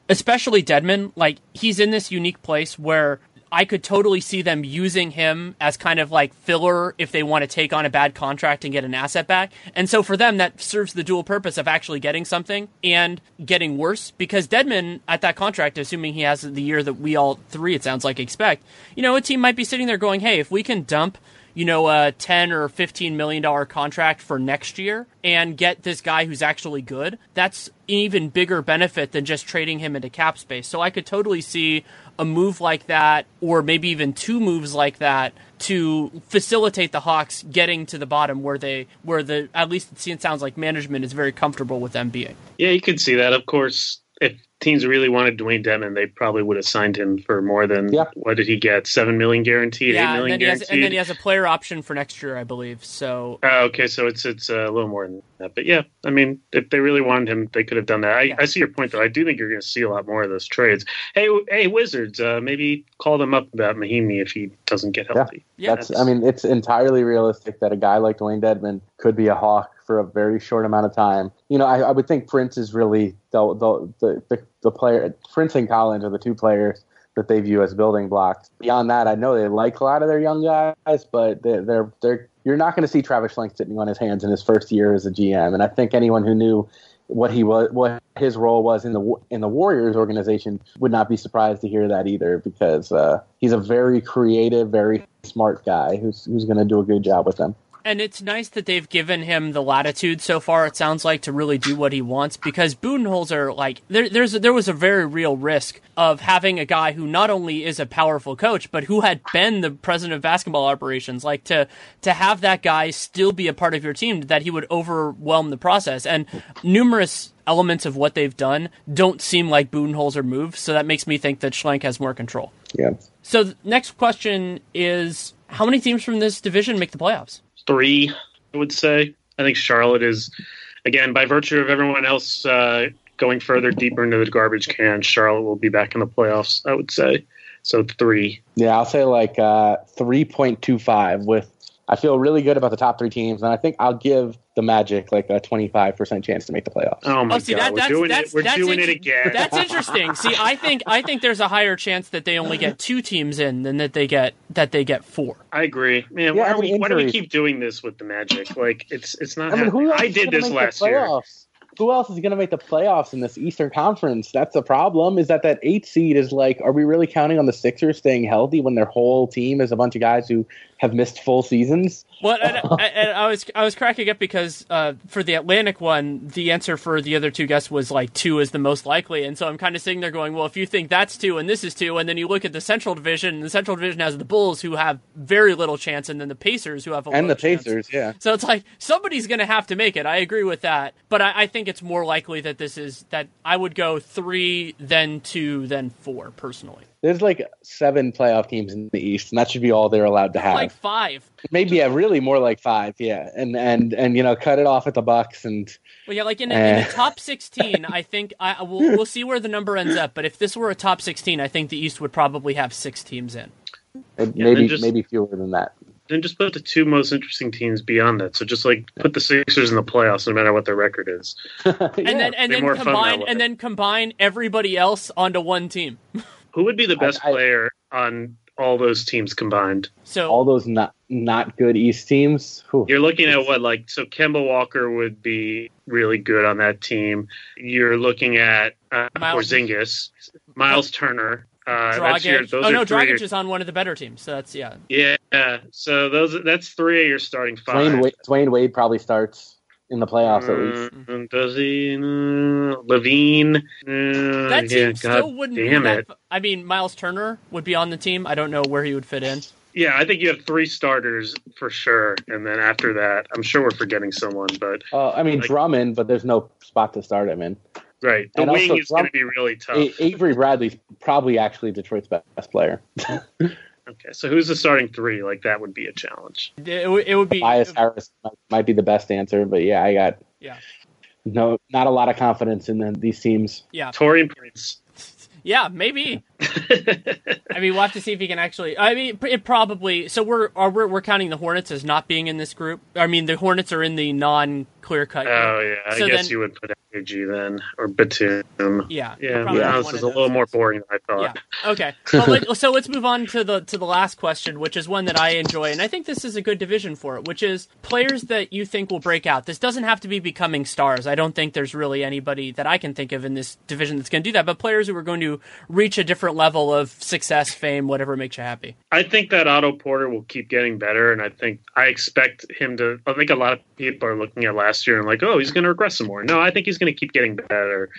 [0.10, 3.20] especially Deadman, like he's in this unique place where
[3.52, 7.44] I could totally see them using him as kind of like filler if they want
[7.44, 9.52] to take on a bad contract and get an asset back.
[9.76, 13.78] And so for them, that serves the dual purpose of actually getting something and getting
[13.78, 17.76] worse because Dedmon at that contract, assuming he has the year that we all three,
[17.76, 18.64] it sounds like, expect,
[18.96, 21.18] you know, a team might be sitting there going, hey, if we can dump
[21.54, 26.00] you know, a 10 or 15 million dollar contract for next year and get this
[26.00, 30.38] guy who's actually good, that's an even bigger benefit than just trading him into cap
[30.38, 30.68] space.
[30.68, 31.84] So I could totally see
[32.20, 37.44] a move like that or maybe even two moves like that to facilitate the Hawks
[37.52, 41.04] getting to the bottom where they where the at least it seems- sounds like management
[41.06, 42.36] is very comfortable with them being.
[42.58, 43.34] Yeah, you could see that.
[43.34, 47.42] Of course, if teams really wanted Dwayne Dedmon, they probably would have signed him for
[47.42, 48.06] more than Yeah.
[48.16, 48.86] what did he get?
[48.88, 50.74] Seven million guaranteed, yeah, eight and million then, he has, guaranteed.
[50.76, 52.84] and then he has a player option for next year, I believe.
[52.84, 56.10] So Oh, okay, so it's it's uh, a little more than that, but yeah, I
[56.10, 58.16] mean, if they really wanted him, they could have done that.
[58.16, 58.36] I, Yeah.
[58.40, 59.02] I see your point, though.
[59.02, 60.86] I do think you're going to see a lot more of those trades.
[61.16, 65.44] Hey, hey, Wizards, uh, maybe call them up about Mahimi if he doesn't get healthy.
[65.58, 65.76] Yeah.
[65.76, 69.36] That's I mean, it's entirely realistic that a guy like Dwayne Dedmon could be a
[69.36, 71.32] Hawk for a very short amount of time.
[71.48, 75.16] You know, I, I would think Prince is really the the, the the the player.
[75.34, 76.84] Prince and Collins are the two players
[77.16, 78.50] that they view as building blocks.
[78.60, 81.92] Beyond that, I know they like a lot of their young guys, but they're they're,
[82.02, 84.72] they're you're not going to see Travis Schlenk sitting on his hands in his first
[84.72, 85.54] year as a GM.
[85.54, 86.68] And I think anyone who knew
[87.08, 91.10] what he was, what his role was in the in the Warriors organization, would not
[91.10, 95.98] be surprised to hear that either, because uh, he's a very creative, very smart guy
[95.98, 97.56] who's who's going to do a good job with them.
[97.86, 100.68] And it's nice that they've given him the latitude so far.
[100.68, 104.54] It sounds like to really do what he wants because Budenholzer, like there, there's there
[104.54, 108.36] was a very real risk of having a guy who not only is a powerful
[108.36, 111.24] coach but who had been the president of basketball operations.
[111.24, 111.68] Like to
[112.02, 115.50] to have that guy still be a part of your team, that he would overwhelm
[115.50, 116.06] the process.
[116.06, 116.26] And
[116.64, 120.60] numerous elements of what they've done don't seem like Budenholzer moves.
[120.60, 122.52] So that makes me think that Schlenk has more control.
[122.74, 122.92] Yeah.
[123.24, 127.42] So the next question is: How many teams from this division make the playoffs?
[127.70, 128.12] Three,
[128.54, 129.14] I would say.
[129.38, 130.32] I think Charlotte is,
[130.86, 135.44] again, by virtue of everyone else uh, going further deeper into the garbage can, Charlotte
[135.44, 136.66] will be back in the playoffs.
[136.66, 137.26] I would say.
[137.62, 138.42] So three.
[138.56, 141.52] Yeah, I'll say like uh, 3.25 with
[141.90, 144.62] I feel really good about the top three teams, and I think I'll give the
[144.62, 147.00] Magic like a 25% chance to make the playoffs.
[147.04, 148.36] Oh my Oh, see god, that, we're doing that's it.
[148.36, 149.32] We're that's doing it again.
[149.34, 150.14] That's interesting.
[150.14, 153.40] See, I think I think there's a higher chance that they only get two teams
[153.40, 155.38] in than that they get that they get four.
[155.52, 156.06] I agree.
[156.12, 158.56] Man, Yeah, why, are we, why do we keep doing this with the Magic?
[158.56, 159.54] Like, it's it's not.
[159.54, 161.08] I mean, who else I did this last the year.
[161.80, 164.34] Who else is going to make the playoffs in this Eastern Conference?
[164.34, 165.18] That's the problem.
[165.18, 168.26] Is that that eight seed is like, are we really counting on the Sixers staying
[168.26, 172.04] healthy when their whole team is a bunch of guys who have missed full seasons?
[172.22, 176.28] Well, and, and I was I was cracking up because uh, for the Atlantic one,
[176.28, 179.38] the answer for the other two guests was like two is the most likely, and
[179.38, 181.64] so I'm kind of sitting there going, well, if you think that's two and this
[181.64, 184.18] is two, and then you look at the Central Division, and the Central Division has
[184.18, 187.30] the Bulls who have very little chance, and then the Pacers who have a And
[187.30, 187.64] the chance.
[187.64, 188.14] Pacers, yeah.
[188.20, 190.06] So it's like somebody's going to have to make it.
[190.06, 193.28] I agree with that, but I, I think it's more likely that this is that
[193.46, 198.90] I would go three, then two, then four personally, There's like seven playoff teams in
[198.92, 200.56] the East, and that should be all they're allowed to have.
[200.56, 201.24] like five.
[201.50, 203.30] Maybe yeah, really more like five, yeah.
[203.38, 205.70] And and and you know, cut it off at the Bucks and
[206.08, 206.84] Well, yeah, like in, a, in Eh.
[206.86, 210.14] the top 16, I think I we'll, we'll see where the number ends up.
[210.14, 213.02] But if this were a top 16, I think the East would probably have six
[213.04, 213.50] teams in.
[214.18, 215.72] and Yeah, maybe just- maybe fewer than that.
[216.10, 218.36] Then just put the two most interesting teams beyond that.
[218.36, 221.36] So just like put the Sixers in the playoffs, no matter what their record is.
[221.66, 221.86] And
[222.20, 226.00] then and be then combine and then combine everybody else onto one team.
[226.54, 229.90] Who would be the best I- player on all those teams combined?
[230.04, 232.64] So all those not not good East teams.
[232.72, 232.86] whew.
[232.90, 237.28] You're looking at what like so Kemba Walker would be really good on that team.
[237.58, 240.10] You're looking at uh, Miles- Porzingis,
[240.56, 241.48] Miles Turner.
[241.68, 242.98] Uh, that's your, those Oh are no, three.
[242.98, 244.22] Dragic is on one of the better teams.
[244.22, 244.78] So that's yeah.
[244.90, 247.76] Yeah, so those that's three of your starting five.
[247.94, 249.59] Dwyane Wade, Dwyane Wade probably starts
[249.90, 250.92] in the playoffs at least.
[251.08, 251.96] Mm, does he?
[251.96, 253.58] Uh, LaVine.
[253.58, 256.08] Uh, That team yeah, still God wouldn't damn be it.
[256.08, 256.18] that.
[256.32, 258.28] I mean, Miles Turner would be on the team.
[258.28, 259.42] I don't know where he would fit in.
[259.74, 263.62] Yeah, I think you have three starters for sure, and then after that, I'm sure
[263.64, 267.30] we're forgetting someone, but Uh, I mean Like- Drummond, but there's no spot to start
[267.30, 267.56] him in.
[268.02, 269.78] right, the And wing also is going to be really tough.
[269.78, 272.82] A- Avery Bradley's probably actually Detroit's best player.
[273.90, 275.24] Okay, so who's the starting three?
[275.24, 276.54] Like that would be a challenge.
[276.64, 279.84] It, would- it would be Bias Harris might, might be the best answer, but yeah,
[279.84, 280.58] I got Yeah.
[281.26, 283.64] no not a lot of confidence in the, these teams.
[283.72, 284.82] Yeah, Taurean Prince.
[285.44, 286.24] yeah, maybe.
[287.52, 288.78] I mean, we'll have to see if he can actually.
[288.78, 290.08] I mean, it probably.
[290.08, 292.82] So we're are we're, we're counting the Hornets as not being in this group.
[292.96, 295.28] I mean, the Hornets are in the non-clear cut.
[295.28, 298.88] Oh yeah, I So guess then- you would put AG then or Batum.
[298.90, 301.32] Yeah, Yeah, yeah, this is a little more boring than I Yeah.
[301.34, 301.40] thought.
[301.72, 301.94] Okay.
[302.14, 305.20] Let, so let's move on to the to the last question, which is one that
[305.20, 308.24] I enjoy, and I think this is a good division for it, which is players
[308.24, 309.46] that you think will break out.
[309.46, 311.06] This doesn't have to be becoming stars.
[311.06, 314.10] I don't think there's really anybody that I can think of in this division that's
[314.10, 314.46] going to do that.
[314.46, 318.38] But players who are going to reach a different level of success, fame, whatever makes
[318.38, 318.76] you happy.
[318.92, 322.78] I think that Otto Porter will keep getting better, and I think I expect him
[322.78, 323.00] to.
[323.06, 325.52] I think a lot of people are looking at last year and like, oh, he's
[325.52, 326.24] going to regress some more.
[326.24, 327.90] No, I think he's going to keep getting better.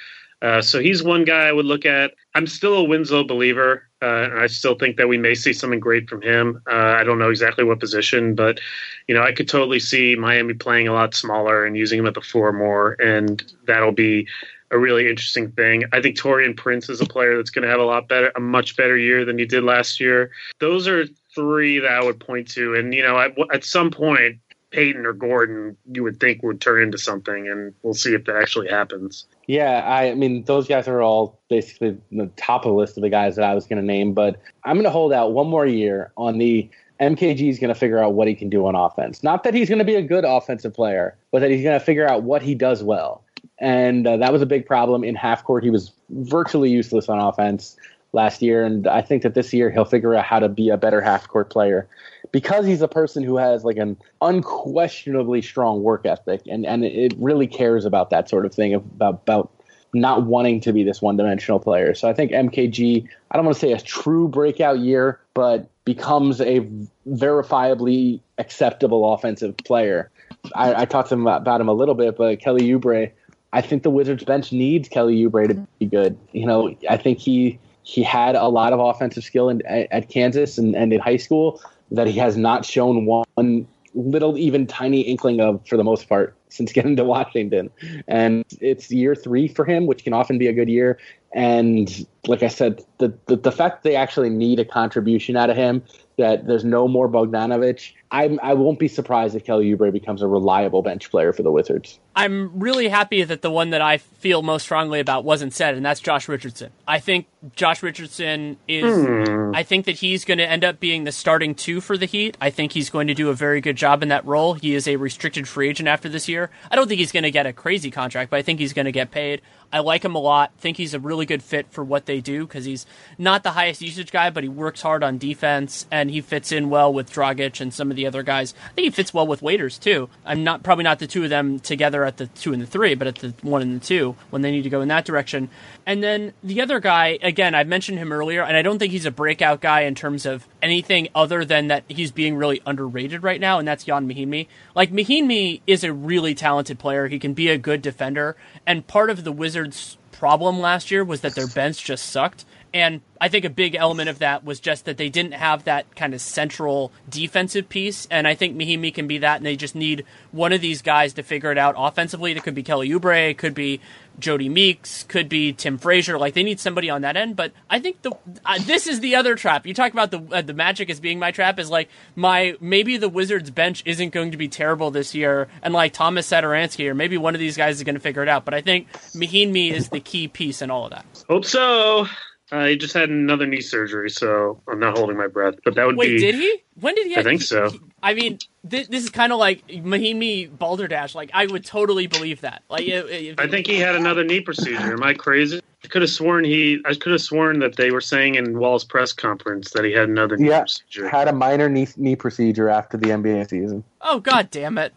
[0.43, 2.13] Uh, so he's one guy I would look at.
[2.35, 5.81] I'm still a Winslow believer, uh, and I still think that we may see something
[5.81, 6.63] great from him.
[6.67, 8.59] Uh, I don't know exactly what position, but
[9.07, 12.15] you know, I could totally see Miami playing a lot smaller and using him at
[12.15, 14.27] the four more, and that'll be
[14.71, 15.85] a really interesting thing.
[15.93, 18.41] I think Taurean Prince is a player that's going to have a lot better, a
[18.41, 20.31] much better year than he did last year.
[20.61, 24.39] Those are three that I would point to, and you know, at, at some point.
[24.71, 28.37] Payton or Gordon, you would think would turn into something, and we'll see if that
[28.37, 29.27] actually happens.
[29.49, 33.03] Yeah, I, I mean those guys are all basically the top of the list of
[33.03, 35.49] the guys that I was going to name, but I'm going to hold out one
[35.49, 38.75] more year on the MKG is going to figure out what he can do on
[38.75, 39.23] offense.
[39.23, 41.85] Not that he's going to be a good offensive player, but that he's going to
[41.85, 43.25] figure out what he does well.
[43.59, 45.65] And uh, that was a big problem in half court.
[45.65, 47.77] He was virtually useless on offense
[48.13, 50.77] last year, and I think that this year he'll figure out how to be a
[50.77, 51.89] better half court player
[52.33, 57.13] because he's a person who has like an unquestionably strong work ethic and and it
[57.19, 59.51] really cares about that sort of thing about about
[59.93, 61.95] not wanting to be this one-dimensional player.
[61.95, 66.41] So I think MKG, I don't want to say a true breakout year, but becomes
[66.41, 66.61] a
[67.09, 70.11] verifiably acceptable offensive player.
[70.55, 73.11] I, I talked to him about, about him a little bit, but Kelly Oubre,
[73.53, 76.17] I think the Wizards bench needs Kelly Oubre to be good.
[76.33, 80.09] You know, I think he he had a lot of offensive skill in, at, at
[80.09, 85.01] Kansas and, and in high school that he has not shown one little even tiny
[85.01, 87.71] inkling of for the most part since getting to Washington.
[88.07, 90.99] And it's year three for him, which can often be a good year.
[91.33, 95.49] And like I said, the, the, the fact that they actually need a contribution out
[95.49, 95.83] of him,
[96.19, 100.27] that there's no more Bogdanovic, I'm, I won't be surprised if Kelly Oubre becomes a
[100.27, 102.01] reliable bench player for the Wizards.
[102.15, 105.87] I'm really happy that the one that I feel most strongly about wasn't said, and
[105.87, 106.73] that's Josh Richardson.
[106.87, 109.07] I think Josh Richardson is.
[109.07, 109.53] Hmm.
[109.55, 112.37] I think that he's going to end up being the starting two for the Heat.
[112.41, 114.55] I think he's going to do a very good job in that role.
[114.55, 116.51] He is a restricted free agent after this year.
[116.71, 118.87] I don't think he's going to get a crazy contract, but I think he's going
[118.87, 119.41] to get paid.
[119.73, 120.53] I like him a lot.
[120.59, 122.87] Think he's a really good fit for what they do because he's
[123.19, 126.71] not the highest usage guy, but he works hard on defense and he fits in
[126.71, 128.53] well with Dragic and some of the other guys.
[128.71, 130.09] I think he fits well with Waiters too.
[130.25, 132.95] I'm not probably not the two of them together at the two and the three,
[132.95, 135.49] but at the one and the two when they need to go in that direction.
[135.87, 139.07] And then the other guy, again, I mentioned him earlier, and I don't think he's
[139.07, 143.41] a breakout guy in terms of anything other than that he's being really underrated right
[143.41, 144.49] now, and that's Jan Mahinmi.
[144.75, 147.07] Like Mahinmi is a really talented player.
[147.07, 148.37] He can be a good defender,
[148.67, 152.45] and part of the Wizards' problem last year was that their bench just sucked.
[152.73, 155.95] And I think a big element of that was just that they didn't have that
[155.97, 158.07] kind of central defensive piece.
[158.11, 159.39] And I think Mahinmi can be that.
[159.39, 162.33] And they just need one of these guys to figure it out offensively.
[162.33, 163.81] It could be Kelly Oubre, it could be
[164.19, 166.19] Jody Meeks, could be Tim Frazier.
[166.19, 167.37] Like they need somebody on that end.
[167.37, 168.13] But I think the
[168.45, 169.67] uh, this is the other trap.
[169.67, 172.97] You talk about the uh, the Magic as being my trap is like my maybe
[172.97, 176.95] the Wizards bench isn't going to be terrible this year, and like Tomas Satoransky or
[176.95, 178.45] maybe one of these guys is going to figure it out.
[178.45, 181.05] But I think Mahinmi is the key piece in all of that.
[181.29, 182.07] Hope so.
[182.53, 185.55] Uh, he just had another knee surgery, so I'm not holding my breath.
[185.65, 186.15] But that would Wait, be.
[186.15, 186.63] Wait, did he?
[186.81, 187.17] When did he?
[187.17, 187.71] I think so.
[187.71, 191.15] he- I mean, this, this is kind of like Mahinmi Balderdash.
[191.15, 192.63] Like, I would totally believe that.
[192.71, 194.93] Like, if, if- I think he had another knee procedure.
[194.95, 195.61] Am I crazy?
[195.85, 196.81] I could have sworn he.
[196.85, 200.09] I could have sworn that they were saying in Wall's press conference that he had
[200.09, 201.09] another knee Yeah, procedure.
[201.09, 203.85] had a minor knee, knee procedure after the NBA season.
[204.03, 204.93] Oh God damn it!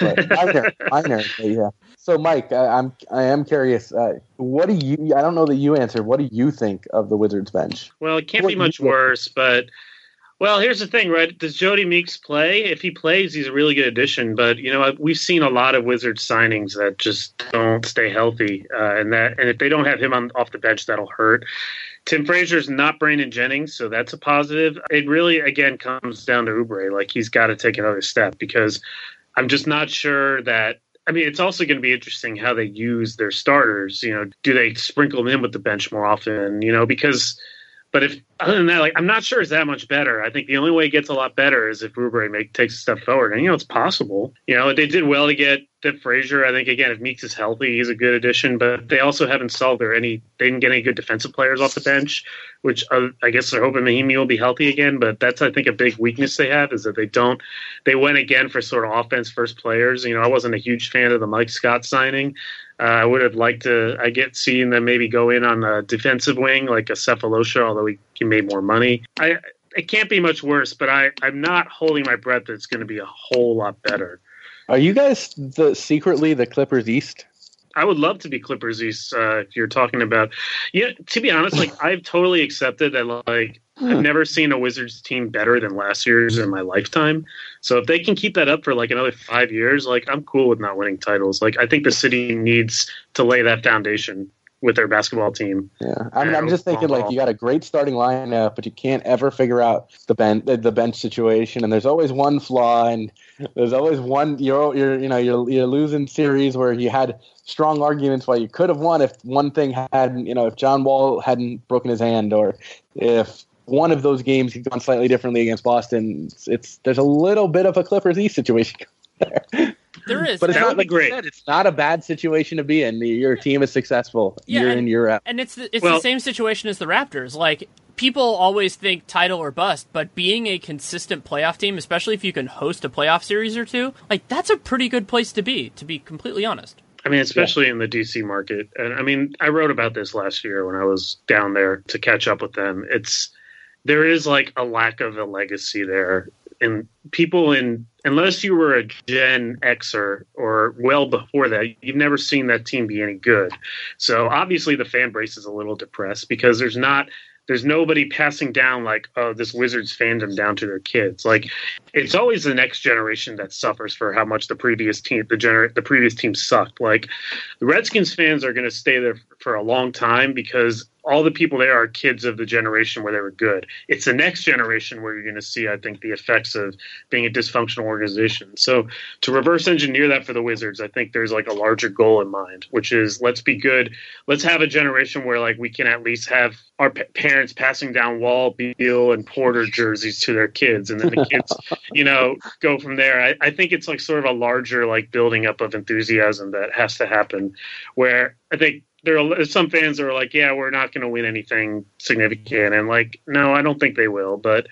[0.00, 1.68] But minor, minor, but yeah.
[2.02, 3.92] So, Mike, I, I'm I am curious.
[3.92, 5.14] Uh, what do you?
[5.14, 6.06] I don't know that you answered.
[6.06, 7.90] What do you think of the Wizards bench?
[8.00, 9.66] Well, it can't What be much worse, but
[10.38, 11.36] Well, here's the thing, right?
[11.36, 12.64] Does Jody Meeks play?
[12.64, 14.34] If he plays, he's a really good addition.
[14.34, 18.64] But you know, we've seen a lot of Wizards signings that just don't stay healthy,
[18.74, 21.44] uh, and that and if they don't have him on off the bench, that'll hurt.
[22.06, 24.78] Tim Frazier's not Brandon Jennings, so that's a positive.
[24.90, 26.90] It really, again, comes down to Oubre.
[26.90, 28.80] Like he's got to take another step because
[29.36, 30.80] I'm just not sure that.
[31.06, 34.02] I mean, it's also going to be interesting how they use their starters.
[34.02, 36.62] You know, do they sprinkle them in with the bench more often?
[36.62, 37.40] You know, because
[37.92, 40.22] but if other than that, like I'm not sure it's that much better.
[40.22, 42.74] I think the only way it gets a lot better is if Oubre make takes
[42.74, 44.32] a step forward, and you know it's possible.
[44.46, 46.44] You know they did well to get Fit Frazier.
[46.44, 48.58] I think again, if Meeks is healthy, he's a good addition.
[48.58, 50.22] But they also haven't solved their any.
[50.38, 52.24] They didn't get any good defensive players off the bench,
[52.62, 54.98] which uh, I guess they're hoping Mahinmi will be healthy again.
[54.98, 57.40] But that's I think a big weakness they have is that they don't.
[57.86, 60.04] They went again for sort of offense first players.
[60.04, 62.36] You know, I wasn't a huge fan of the Mike Scott signing.
[62.80, 63.96] Uh, I would have liked to.
[64.00, 67.86] I get seeing them maybe go in on the defensive wing like a Sefolosha, although
[67.86, 69.02] he, he made more money.
[69.18, 69.36] I
[69.76, 72.80] it can't be much worse, but I I'm not holding my breath that it's going
[72.80, 74.20] to be a whole lot better.
[74.68, 77.26] Are you guys the secretly the Clippers East?
[77.76, 79.12] I would love to be Clippers East.
[79.12, 80.32] Uh, if you're talking about,
[80.72, 80.90] yeah.
[81.08, 83.04] To be honest, like I've totally accepted that.
[83.26, 87.24] Like I've never seen a Wizards team better than last year's in my lifetime.
[87.60, 90.48] So if they can keep that up for like another five years, like I'm cool
[90.48, 91.40] with not winning titles.
[91.40, 94.30] Like I think the city needs to lay that foundation
[94.62, 95.70] with their basketball team.
[95.80, 98.72] Yeah, I mean, I'm just thinking like you got a great starting lineup, but you
[98.72, 103.10] can't ever figure out the bench the bench situation, and there's always one flaw, and
[103.54, 107.82] there's always one you're you're you know you're you're losing series where you had strong
[107.82, 111.20] arguments why you could have won if one thing hadn't you know if John Wall
[111.20, 112.54] hadn't broken his hand or
[112.94, 116.26] if one of those games had gone slightly differently against Boston.
[116.26, 118.78] It's, it's there's a little bit of a Clippers East situation
[119.18, 119.74] there.
[120.06, 121.10] There is, but it's not like great.
[121.10, 122.98] said, it's not a bad situation to be in.
[123.04, 125.22] Your team is successful Yeah, year and- in year out.
[125.26, 127.34] and it's the, it's Well- the same situation as the Raptors.
[127.36, 132.24] Like people always think title or bust, but being a consistent playoff team, especially if
[132.24, 135.42] you can host a playoff series or two, like that's a pretty good place to
[135.42, 135.70] be.
[135.70, 136.80] To be completely honest.
[137.04, 138.68] I mean, especially in the DC market.
[138.76, 141.98] And I mean, I wrote about this last year when I was down there to
[141.98, 142.84] catch up with them.
[142.90, 143.30] It's
[143.84, 146.28] there is like a lack of a legacy there.
[146.60, 152.18] And people in unless you were a Gen Xer or well before that, you've never
[152.18, 153.52] seen that team be any good.
[153.96, 157.08] So obviously the fan base is a little depressed because there's not
[157.48, 161.24] there's nobody passing down like oh this Wizards fandom down to their kids.
[161.24, 161.50] Like
[161.94, 165.74] it's always the next generation that suffers for how much the previous team the gener-
[165.74, 166.80] the previous team sucked.
[166.80, 167.08] Like
[167.58, 171.30] the Redskins fans are going to stay there for a long time because all the
[171.30, 173.66] people there are kids of the generation where they were good.
[173.88, 176.74] It's the next generation where you're going to see, I think, the effects of
[177.08, 178.56] being a dysfunctional organization.
[178.56, 178.88] So
[179.22, 182.28] to reverse engineer that for the Wizards, I think there's like a larger goal in
[182.28, 183.94] mind, which is let's be good.
[184.26, 187.92] Let's have a generation where like we can at least have our pa- parents passing
[187.92, 191.56] down Wall, Beal, and Porter jerseys to their kids, and then the kids,
[191.92, 193.20] you know, go from there.
[193.20, 196.72] I, I think it's like sort of a larger like building up of enthusiasm that
[196.72, 197.54] has to happen,
[197.94, 201.08] where I think there are some fans that are like, yeah, we're not going to
[201.08, 204.66] win anything significant, and like, no, I don't think they will, but.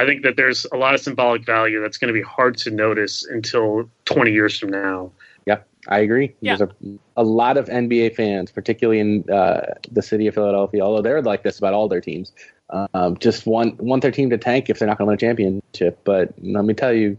[0.00, 2.70] I think that there's a lot of symbolic value that's going to be hard to
[2.70, 5.10] notice until 20 years from now.
[5.44, 5.58] Yeah,
[5.88, 6.36] I agree.
[6.40, 6.54] Yeah.
[6.54, 11.02] There's a, a lot of NBA fans, particularly in uh, the city of Philadelphia, although
[11.02, 12.32] they're like this about all their teams.
[12.70, 15.18] Um, just want want their team to tank if they're not going to win a
[15.18, 16.00] championship.
[16.04, 17.16] But let me tell you,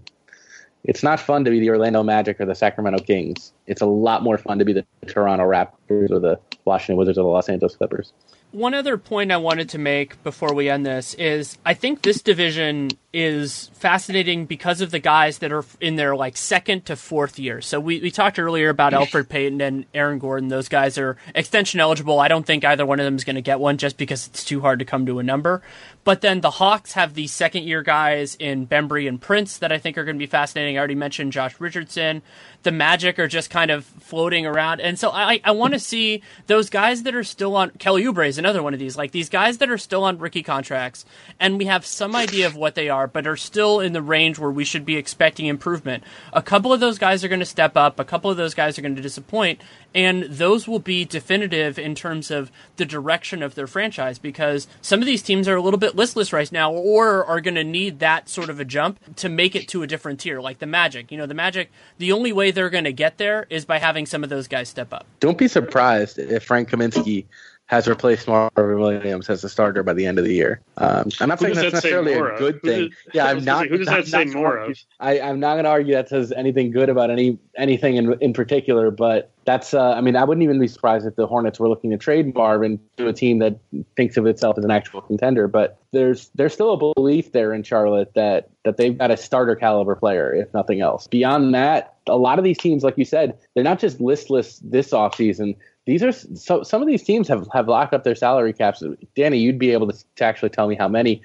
[0.83, 3.51] it's not fun to be the Orlando Magic or the Sacramento Kings.
[3.65, 6.39] It's a lot more fun to be the Toronto Raptors or the
[6.69, 8.13] Washington Wizards or the Los Angeles Clippers.
[8.51, 12.21] One other point I wanted to make before we end this is I think this
[12.21, 17.37] division is fascinating because of the guys that are in their like second to fourth
[17.37, 17.61] year.
[17.61, 20.49] So we, we talked earlier about Elfrid Payton and Aaron Gordon.
[20.49, 22.19] Those guys are extension eligible.
[22.19, 24.43] I don't think either one of them is going to get one just because it's
[24.43, 25.61] too hard to come to a number.
[26.03, 29.77] But then the Hawks have the second year guys in Bembry and Prince that I
[29.77, 30.77] think are going to be fascinating.
[30.77, 32.21] I already mentioned Josh Richardson.
[32.63, 34.81] The Magic are just kind of floating around.
[34.81, 35.83] And so I, I want to mm-hmm.
[35.83, 37.71] see those guys that are still on.
[37.71, 38.97] Kelly Oubre is another one of these.
[38.97, 41.05] Like these guys that are still on rookie contracts,
[41.39, 44.39] and we have some idea of what they are, but are still in the range
[44.39, 46.03] where we should be expecting improvement.
[46.33, 47.99] A couple of those guys are going to step up.
[47.99, 49.61] A couple of those guys are going to disappoint.
[49.93, 54.99] And those will be definitive in terms of the direction of their franchise because some
[54.99, 57.99] of these teams are a little bit listless right now or are going to need
[57.99, 61.11] that sort of a jump to make it to a different tier, like the Magic.
[61.11, 64.05] You know, the Magic, the only way they're going to get there is by having
[64.05, 65.05] some of those guys step up.
[65.19, 67.25] Don't be surprised if Frank Kaminsky
[67.69, 70.59] has replaced Marvin Williams as a starter by the end of the year.
[70.77, 72.89] Um, I'm not Who saying that's that necessarily a good thing.
[72.89, 73.67] does- yeah, I'm not.
[73.67, 74.79] who does I'm that say not more argue- of?
[74.99, 78.33] I, I'm not going to argue that says anything good about any anything in in
[78.33, 79.75] particular, but that's.
[79.75, 82.33] Uh, I mean, I wouldn't even be surprised if the Hornets were looking to trade
[82.33, 83.59] Marvin to a team that
[83.95, 85.47] thinks of itself as an actual contender.
[85.47, 89.55] But there's there's still a belief there in Charlotte that that they've got a starter
[89.55, 91.05] caliber player, if nothing else.
[91.07, 94.89] Beyond that, a lot of these teams, like you said, they're not just listless this
[94.89, 95.55] offseason.
[95.89, 98.83] These are so some of these teams have, have locked up their salary caps.
[99.15, 101.23] Danny, you'd be able to, to actually tell me how many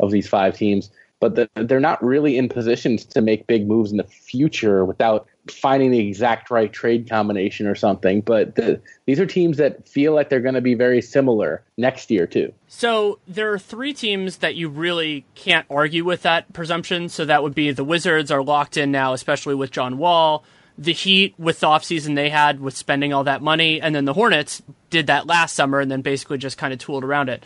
[0.00, 0.90] of these five teams,
[1.20, 5.26] but the, they're not really in positions to make big moves in the future without
[5.50, 8.22] finding the exact right trade combination or something.
[8.22, 12.10] But the, these are teams that feel like they're going to be very similar next
[12.10, 12.54] year too.
[12.68, 17.10] So there are three teams that you really can't argue with that presumption.
[17.10, 20.42] So that would be the Wizards are locked in now, especially with John Wall.
[20.78, 24.12] The Heat with the offseason they had with spending all that money, and then the
[24.12, 27.42] Hornets did that last summer and then basically just kind of tooled around it.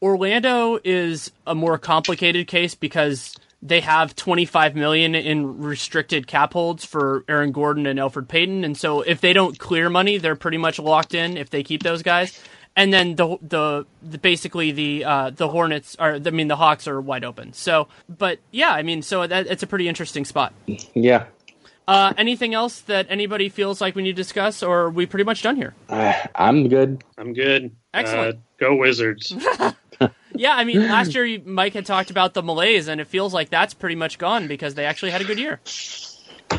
[0.00, 6.84] Orlando is a more complicated case because they have 25 million in restricted cap holds
[6.84, 10.58] for Aaron Gordon and Elfrid Payton, and so if they don't clear money, they're pretty
[10.58, 12.40] much locked in if they keep those guys.
[12.76, 16.86] And then the the, the basically the uh, the Hornets are I mean the Hawks
[16.86, 17.52] are wide open.
[17.52, 20.52] So, but yeah, I mean so that it's a pretty interesting spot.
[20.94, 21.26] Yeah.
[21.88, 25.24] Uh, anything else that anybody feels like we need to discuss, or are we pretty
[25.24, 25.74] much done here?
[25.88, 27.02] Uh, I'm good.
[27.16, 27.74] I'm good.
[27.94, 28.36] Excellent.
[28.36, 29.34] Uh, go Wizards.
[30.34, 33.50] Yeah, I mean, last year Mike had talked about the malaise, and it feels like
[33.50, 35.58] that's pretty much gone because they actually had a good year.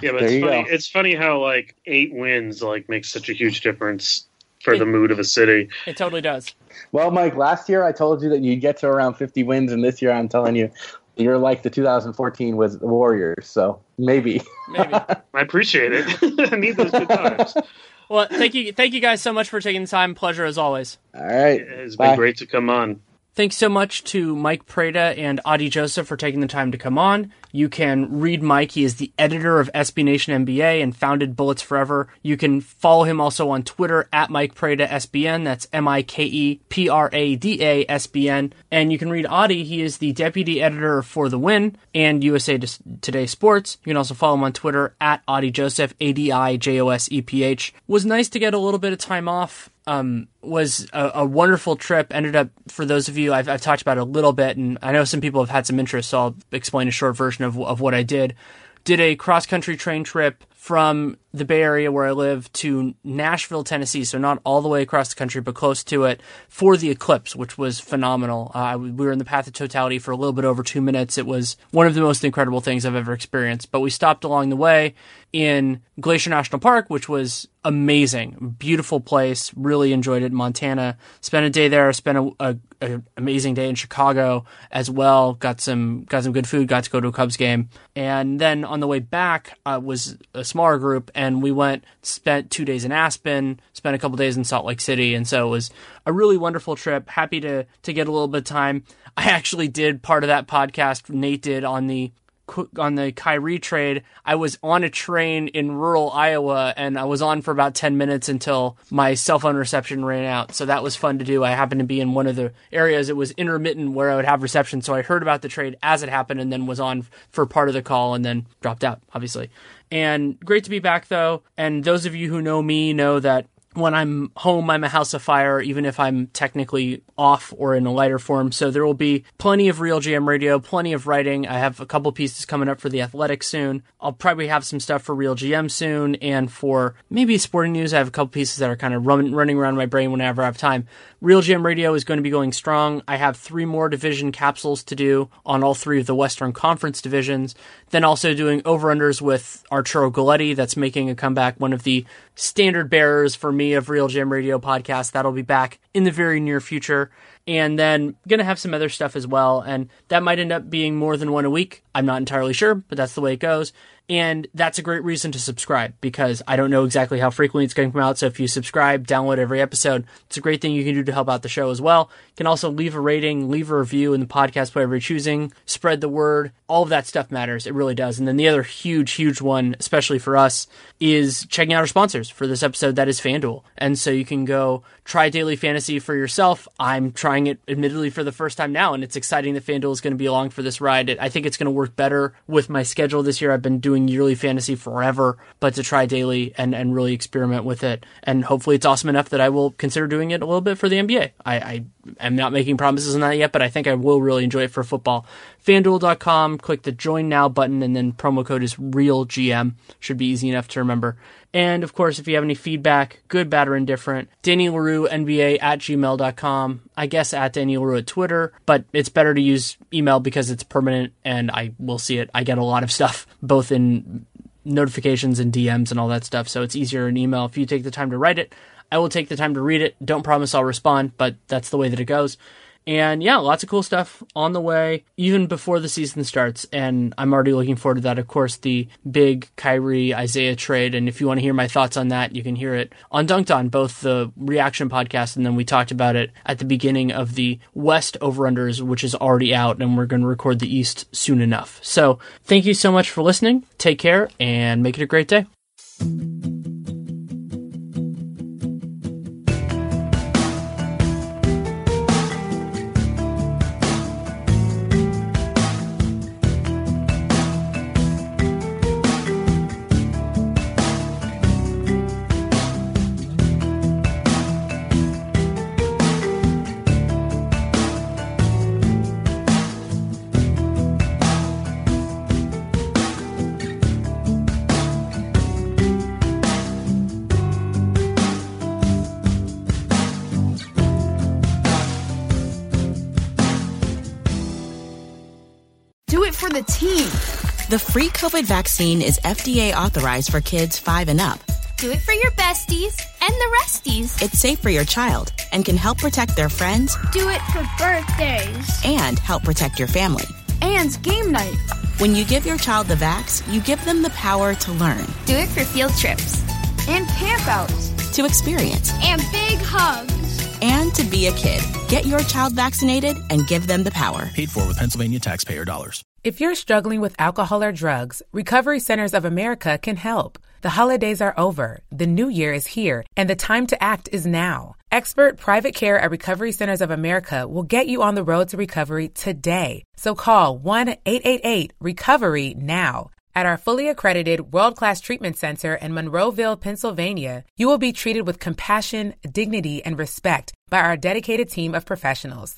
[0.02, 0.64] Yeah, but There it's funny.
[0.64, 0.66] go.
[0.70, 4.28] It's funny how like eight wins like makes such a huge difference
[4.64, 5.70] for the mood of a city.
[5.86, 6.54] It totally does.
[6.92, 9.82] Well, Mike, last year I told you that you'd get to around 50 wins, and
[9.82, 10.72] this year I'm telling you
[11.16, 13.48] you're like the 2014 was the Warriors.
[13.48, 14.41] So maybe.
[14.70, 14.93] Maybe.
[15.34, 16.52] I appreciate it.
[16.52, 17.56] I need those good times.
[18.10, 20.16] well, thank you, thank you guys so much for taking the time.
[20.16, 20.97] Pleasure as always.
[21.14, 21.62] All right.
[21.62, 23.02] It's been great to come on.
[23.40, 26.98] Thanks so much to Mike Prada and Adi Joseph for taking the time to come
[26.98, 27.32] on.
[27.54, 28.72] You can read Mike.
[28.72, 32.10] He is the editor of SB Nation NBA and founded Bullets Forever.
[32.22, 35.46] You can follow him also on Twitter at Mike Prada SBN.
[35.46, 38.52] That's M I K E P R A D A S B N.
[38.72, 39.64] And you can read Adi.
[39.64, 43.78] He is the deputy editor for The Win and USA Today Sports.
[43.86, 46.90] You can also follow him on Twitter at Adi Joseph, A D I J O
[46.90, 47.74] S E P H.
[47.88, 51.76] Was nice to get a little bit of time off um, was a, a wonderful
[51.76, 52.14] trip.
[52.14, 54.78] Ended up, for those of you, I've, I've talked about it a little bit, and
[54.84, 57.60] I know some people have had some interest, so I'll explain a short version of,
[57.60, 58.36] of what I did.
[58.84, 63.64] Did a cross country train trip from the Bay Area where I live to Nashville,
[63.64, 64.03] Tennessee.
[64.03, 67.34] So not all the way across the country, but close to it for the eclipse,
[67.34, 68.51] which was phenomenal.
[68.53, 71.18] Uh, we were in the path of totality for a little bit over two minutes.
[71.18, 73.72] It was one of the most incredible things I've ever experienced.
[73.72, 74.95] But we stopped along the way
[75.32, 79.51] in Glacier National Park, which was amazing, beautiful place.
[79.55, 80.32] Really enjoyed it.
[80.32, 80.97] Montana.
[81.22, 81.91] Spent a day there.
[81.93, 85.34] Spent a, a, a amazing day in Chicago as well.
[85.34, 86.68] Got some got some good food.
[86.68, 90.18] Got to go to a Cubs game, and then on the way back uh, was
[90.34, 94.38] a smaller group, and we went spent two days in Aspen, spent a couple days
[94.38, 95.72] in Salt Lake City, and so it was
[96.06, 97.10] a really wonderful trip.
[97.10, 98.84] Happy to to get a little bit of time.
[99.16, 102.12] I actually did part of that podcast Nate did on the
[102.78, 107.22] on the Kyrie trade, I was on a train in rural Iowa and I was
[107.22, 110.54] on for about 10 minutes until my cell phone reception ran out.
[110.54, 111.43] So that was fun to do.
[111.43, 114.26] I happened to be in one of the areas it was intermittent where I would
[114.26, 114.82] have reception.
[114.82, 117.68] So I heard about the trade as it happened and then was on for part
[117.68, 119.50] of the call and then dropped out, obviously.
[119.91, 121.43] And great to be back though.
[121.58, 125.14] And those of you who know me know that when I'm home, I'm a house
[125.14, 128.52] of fire, even if I'm technically off or in a lighter form.
[128.52, 131.48] So there will be plenty of RealGM Radio, plenty of writing.
[131.48, 133.84] I have a couple pieces coming up for the Athletic soon.
[134.02, 138.00] I'll probably have some stuff for real GM soon, and for maybe sporting news, I
[138.00, 140.46] have a couple pieces that are kind of run, running around my brain whenever I
[140.46, 140.88] have time.
[141.22, 143.02] RealGM Radio is going to be going strong.
[143.06, 147.02] I have three more division capsules to do on all three of the Western Conference
[147.02, 147.56] divisions.
[147.90, 152.06] Then also doing over unders with Arturo Galletti, that's making a comeback, one of the
[152.36, 155.12] standard bearers for me of RealGM Radio podcast.
[155.12, 157.12] That'll be back in the very near future.
[157.48, 159.62] And then gonna have some other stuff as well.
[159.62, 161.84] And that might end up being more than one a week.
[161.96, 163.74] I'm not entirely sure, but that's the way it goes.
[164.10, 167.76] And that's a great reason to subscribe because I don't know exactly how frequently it's
[167.76, 168.18] going to come out.
[168.18, 171.14] So if you subscribe, download every episode, it's a great thing you can do to
[171.14, 172.10] help out the show as well.
[172.30, 175.54] You can also leave a rating, leave a review in the podcast player you're choosing,
[175.68, 176.52] spread the word.
[176.68, 177.68] All of that stuff matters.
[177.68, 178.18] It really does.
[178.18, 180.66] And then the other huge, huge one, especially for us,
[181.00, 182.96] is checking out our sponsors for this episode.
[182.96, 183.62] That is FanDuel.
[183.78, 186.68] And so you can go try daily fantasy for yourself.
[186.80, 190.02] I'm trying it admittedly for the first time now, and it's exciting that FanDuel is
[190.02, 191.16] going to be along for this ride.
[191.20, 193.52] I think it's going to work better with my schedule this year.
[193.52, 197.64] I've been doing doing yearly fantasy forever, but to try daily and, and really experiment
[197.66, 198.06] with it.
[198.24, 200.88] And hopefully it's awesome enough that I will consider doing it a little bit for
[200.88, 201.32] the NBA.
[201.45, 201.86] I, I
[202.20, 204.72] am not making promises on that yet, but I think I will really enjoy it
[204.72, 205.26] for football.
[205.66, 209.74] FanDuel.com, click the join now button, and then promo code is REALGM.
[209.99, 211.18] Should be easy enough to remember.
[211.54, 215.58] And of course, if you have any feedback, good, bad, or indifferent, Danny Leroux, NBA
[215.62, 216.82] at gmail.com.
[216.96, 220.64] I guess at Danny Leroux at Twitter, but it's better to use email because it's
[220.64, 222.30] permanent and I will see it.
[222.34, 224.26] I get a lot of stuff, both in
[224.64, 226.48] notifications and DMs and all that stuff.
[226.48, 228.54] So it's easier in email if you take the time to write it.
[228.92, 229.96] I will take the time to read it.
[230.04, 232.38] Don't promise I'll respond, but that's the way that it goes.
[232.88, 236.65] And yeah, lots of cool stuff on the way, even before the season starts.
[236.73, 238.19] And I'm already looking forward to that.
[238.19, 240.95] Of course, the big Kyrie Isaiah trade.
[240.95, 243.27] And if you want to hear my thoughts on that, you can hear it on
[243.27, 247.11] Dunked On, both the reaction podcast and then we talked about it at the beginning
[247.11, 249.81] of the West Overrunders, which is already out.
[249.81, 251.80] And we're going to record the East soon enough.
[251.84, 253.65] So thank you so much for listening.
[253.77, 255.45] Take care and make it a great day.
[298.20, 301.40] COVID vaccine is FDA authorized for kids 5 and up.
[301.78, 304.22] Do it for your besties and the resties.
[304.22, 306.98] It's safe for your child and can help protect their friends.
[307.14, 308.82] Do it for birthdays.
[308.84, 310.26] And help protect your family.
[310.62, 311.56] And game night.
[312.00, 315.06] When you give your child the vax, you give them the power to learn.
[315.26, 316.41] Do it for field trips.
[316.90, 318.14] And campouts.
[318.16, 318.91] To experience.
[319.02, 320.60] And big hugs.
[320.62, 321.64] And to be a kid.
[321.88, 324.26] Get your child vaccinated and give them the power.
[324.34, 326.04] Paid for with Pennsylvania taxpayer dollars.
[326.22, 330.38] If you're struggling with alcohol or drugs, Recovery Centers of America can help.
[330.60, 334.26] The holidays are over, the new year is here, and the time to act is
[334.26, 334.76] now.
[334.91, 338.58] Expert private care at Recovery Centers of America will get you on the road to
[338.58, 339.84] recovery today.
[339.96, 343.12] So call 1 888 Recovery now.
[343.34, 348.28] At our fully accredited world class treatment center in Monroeville, Pennsylvania, you will be treated
[348.28, 352.58] with compassion, dignity, and respect by our dedicated team of professionals.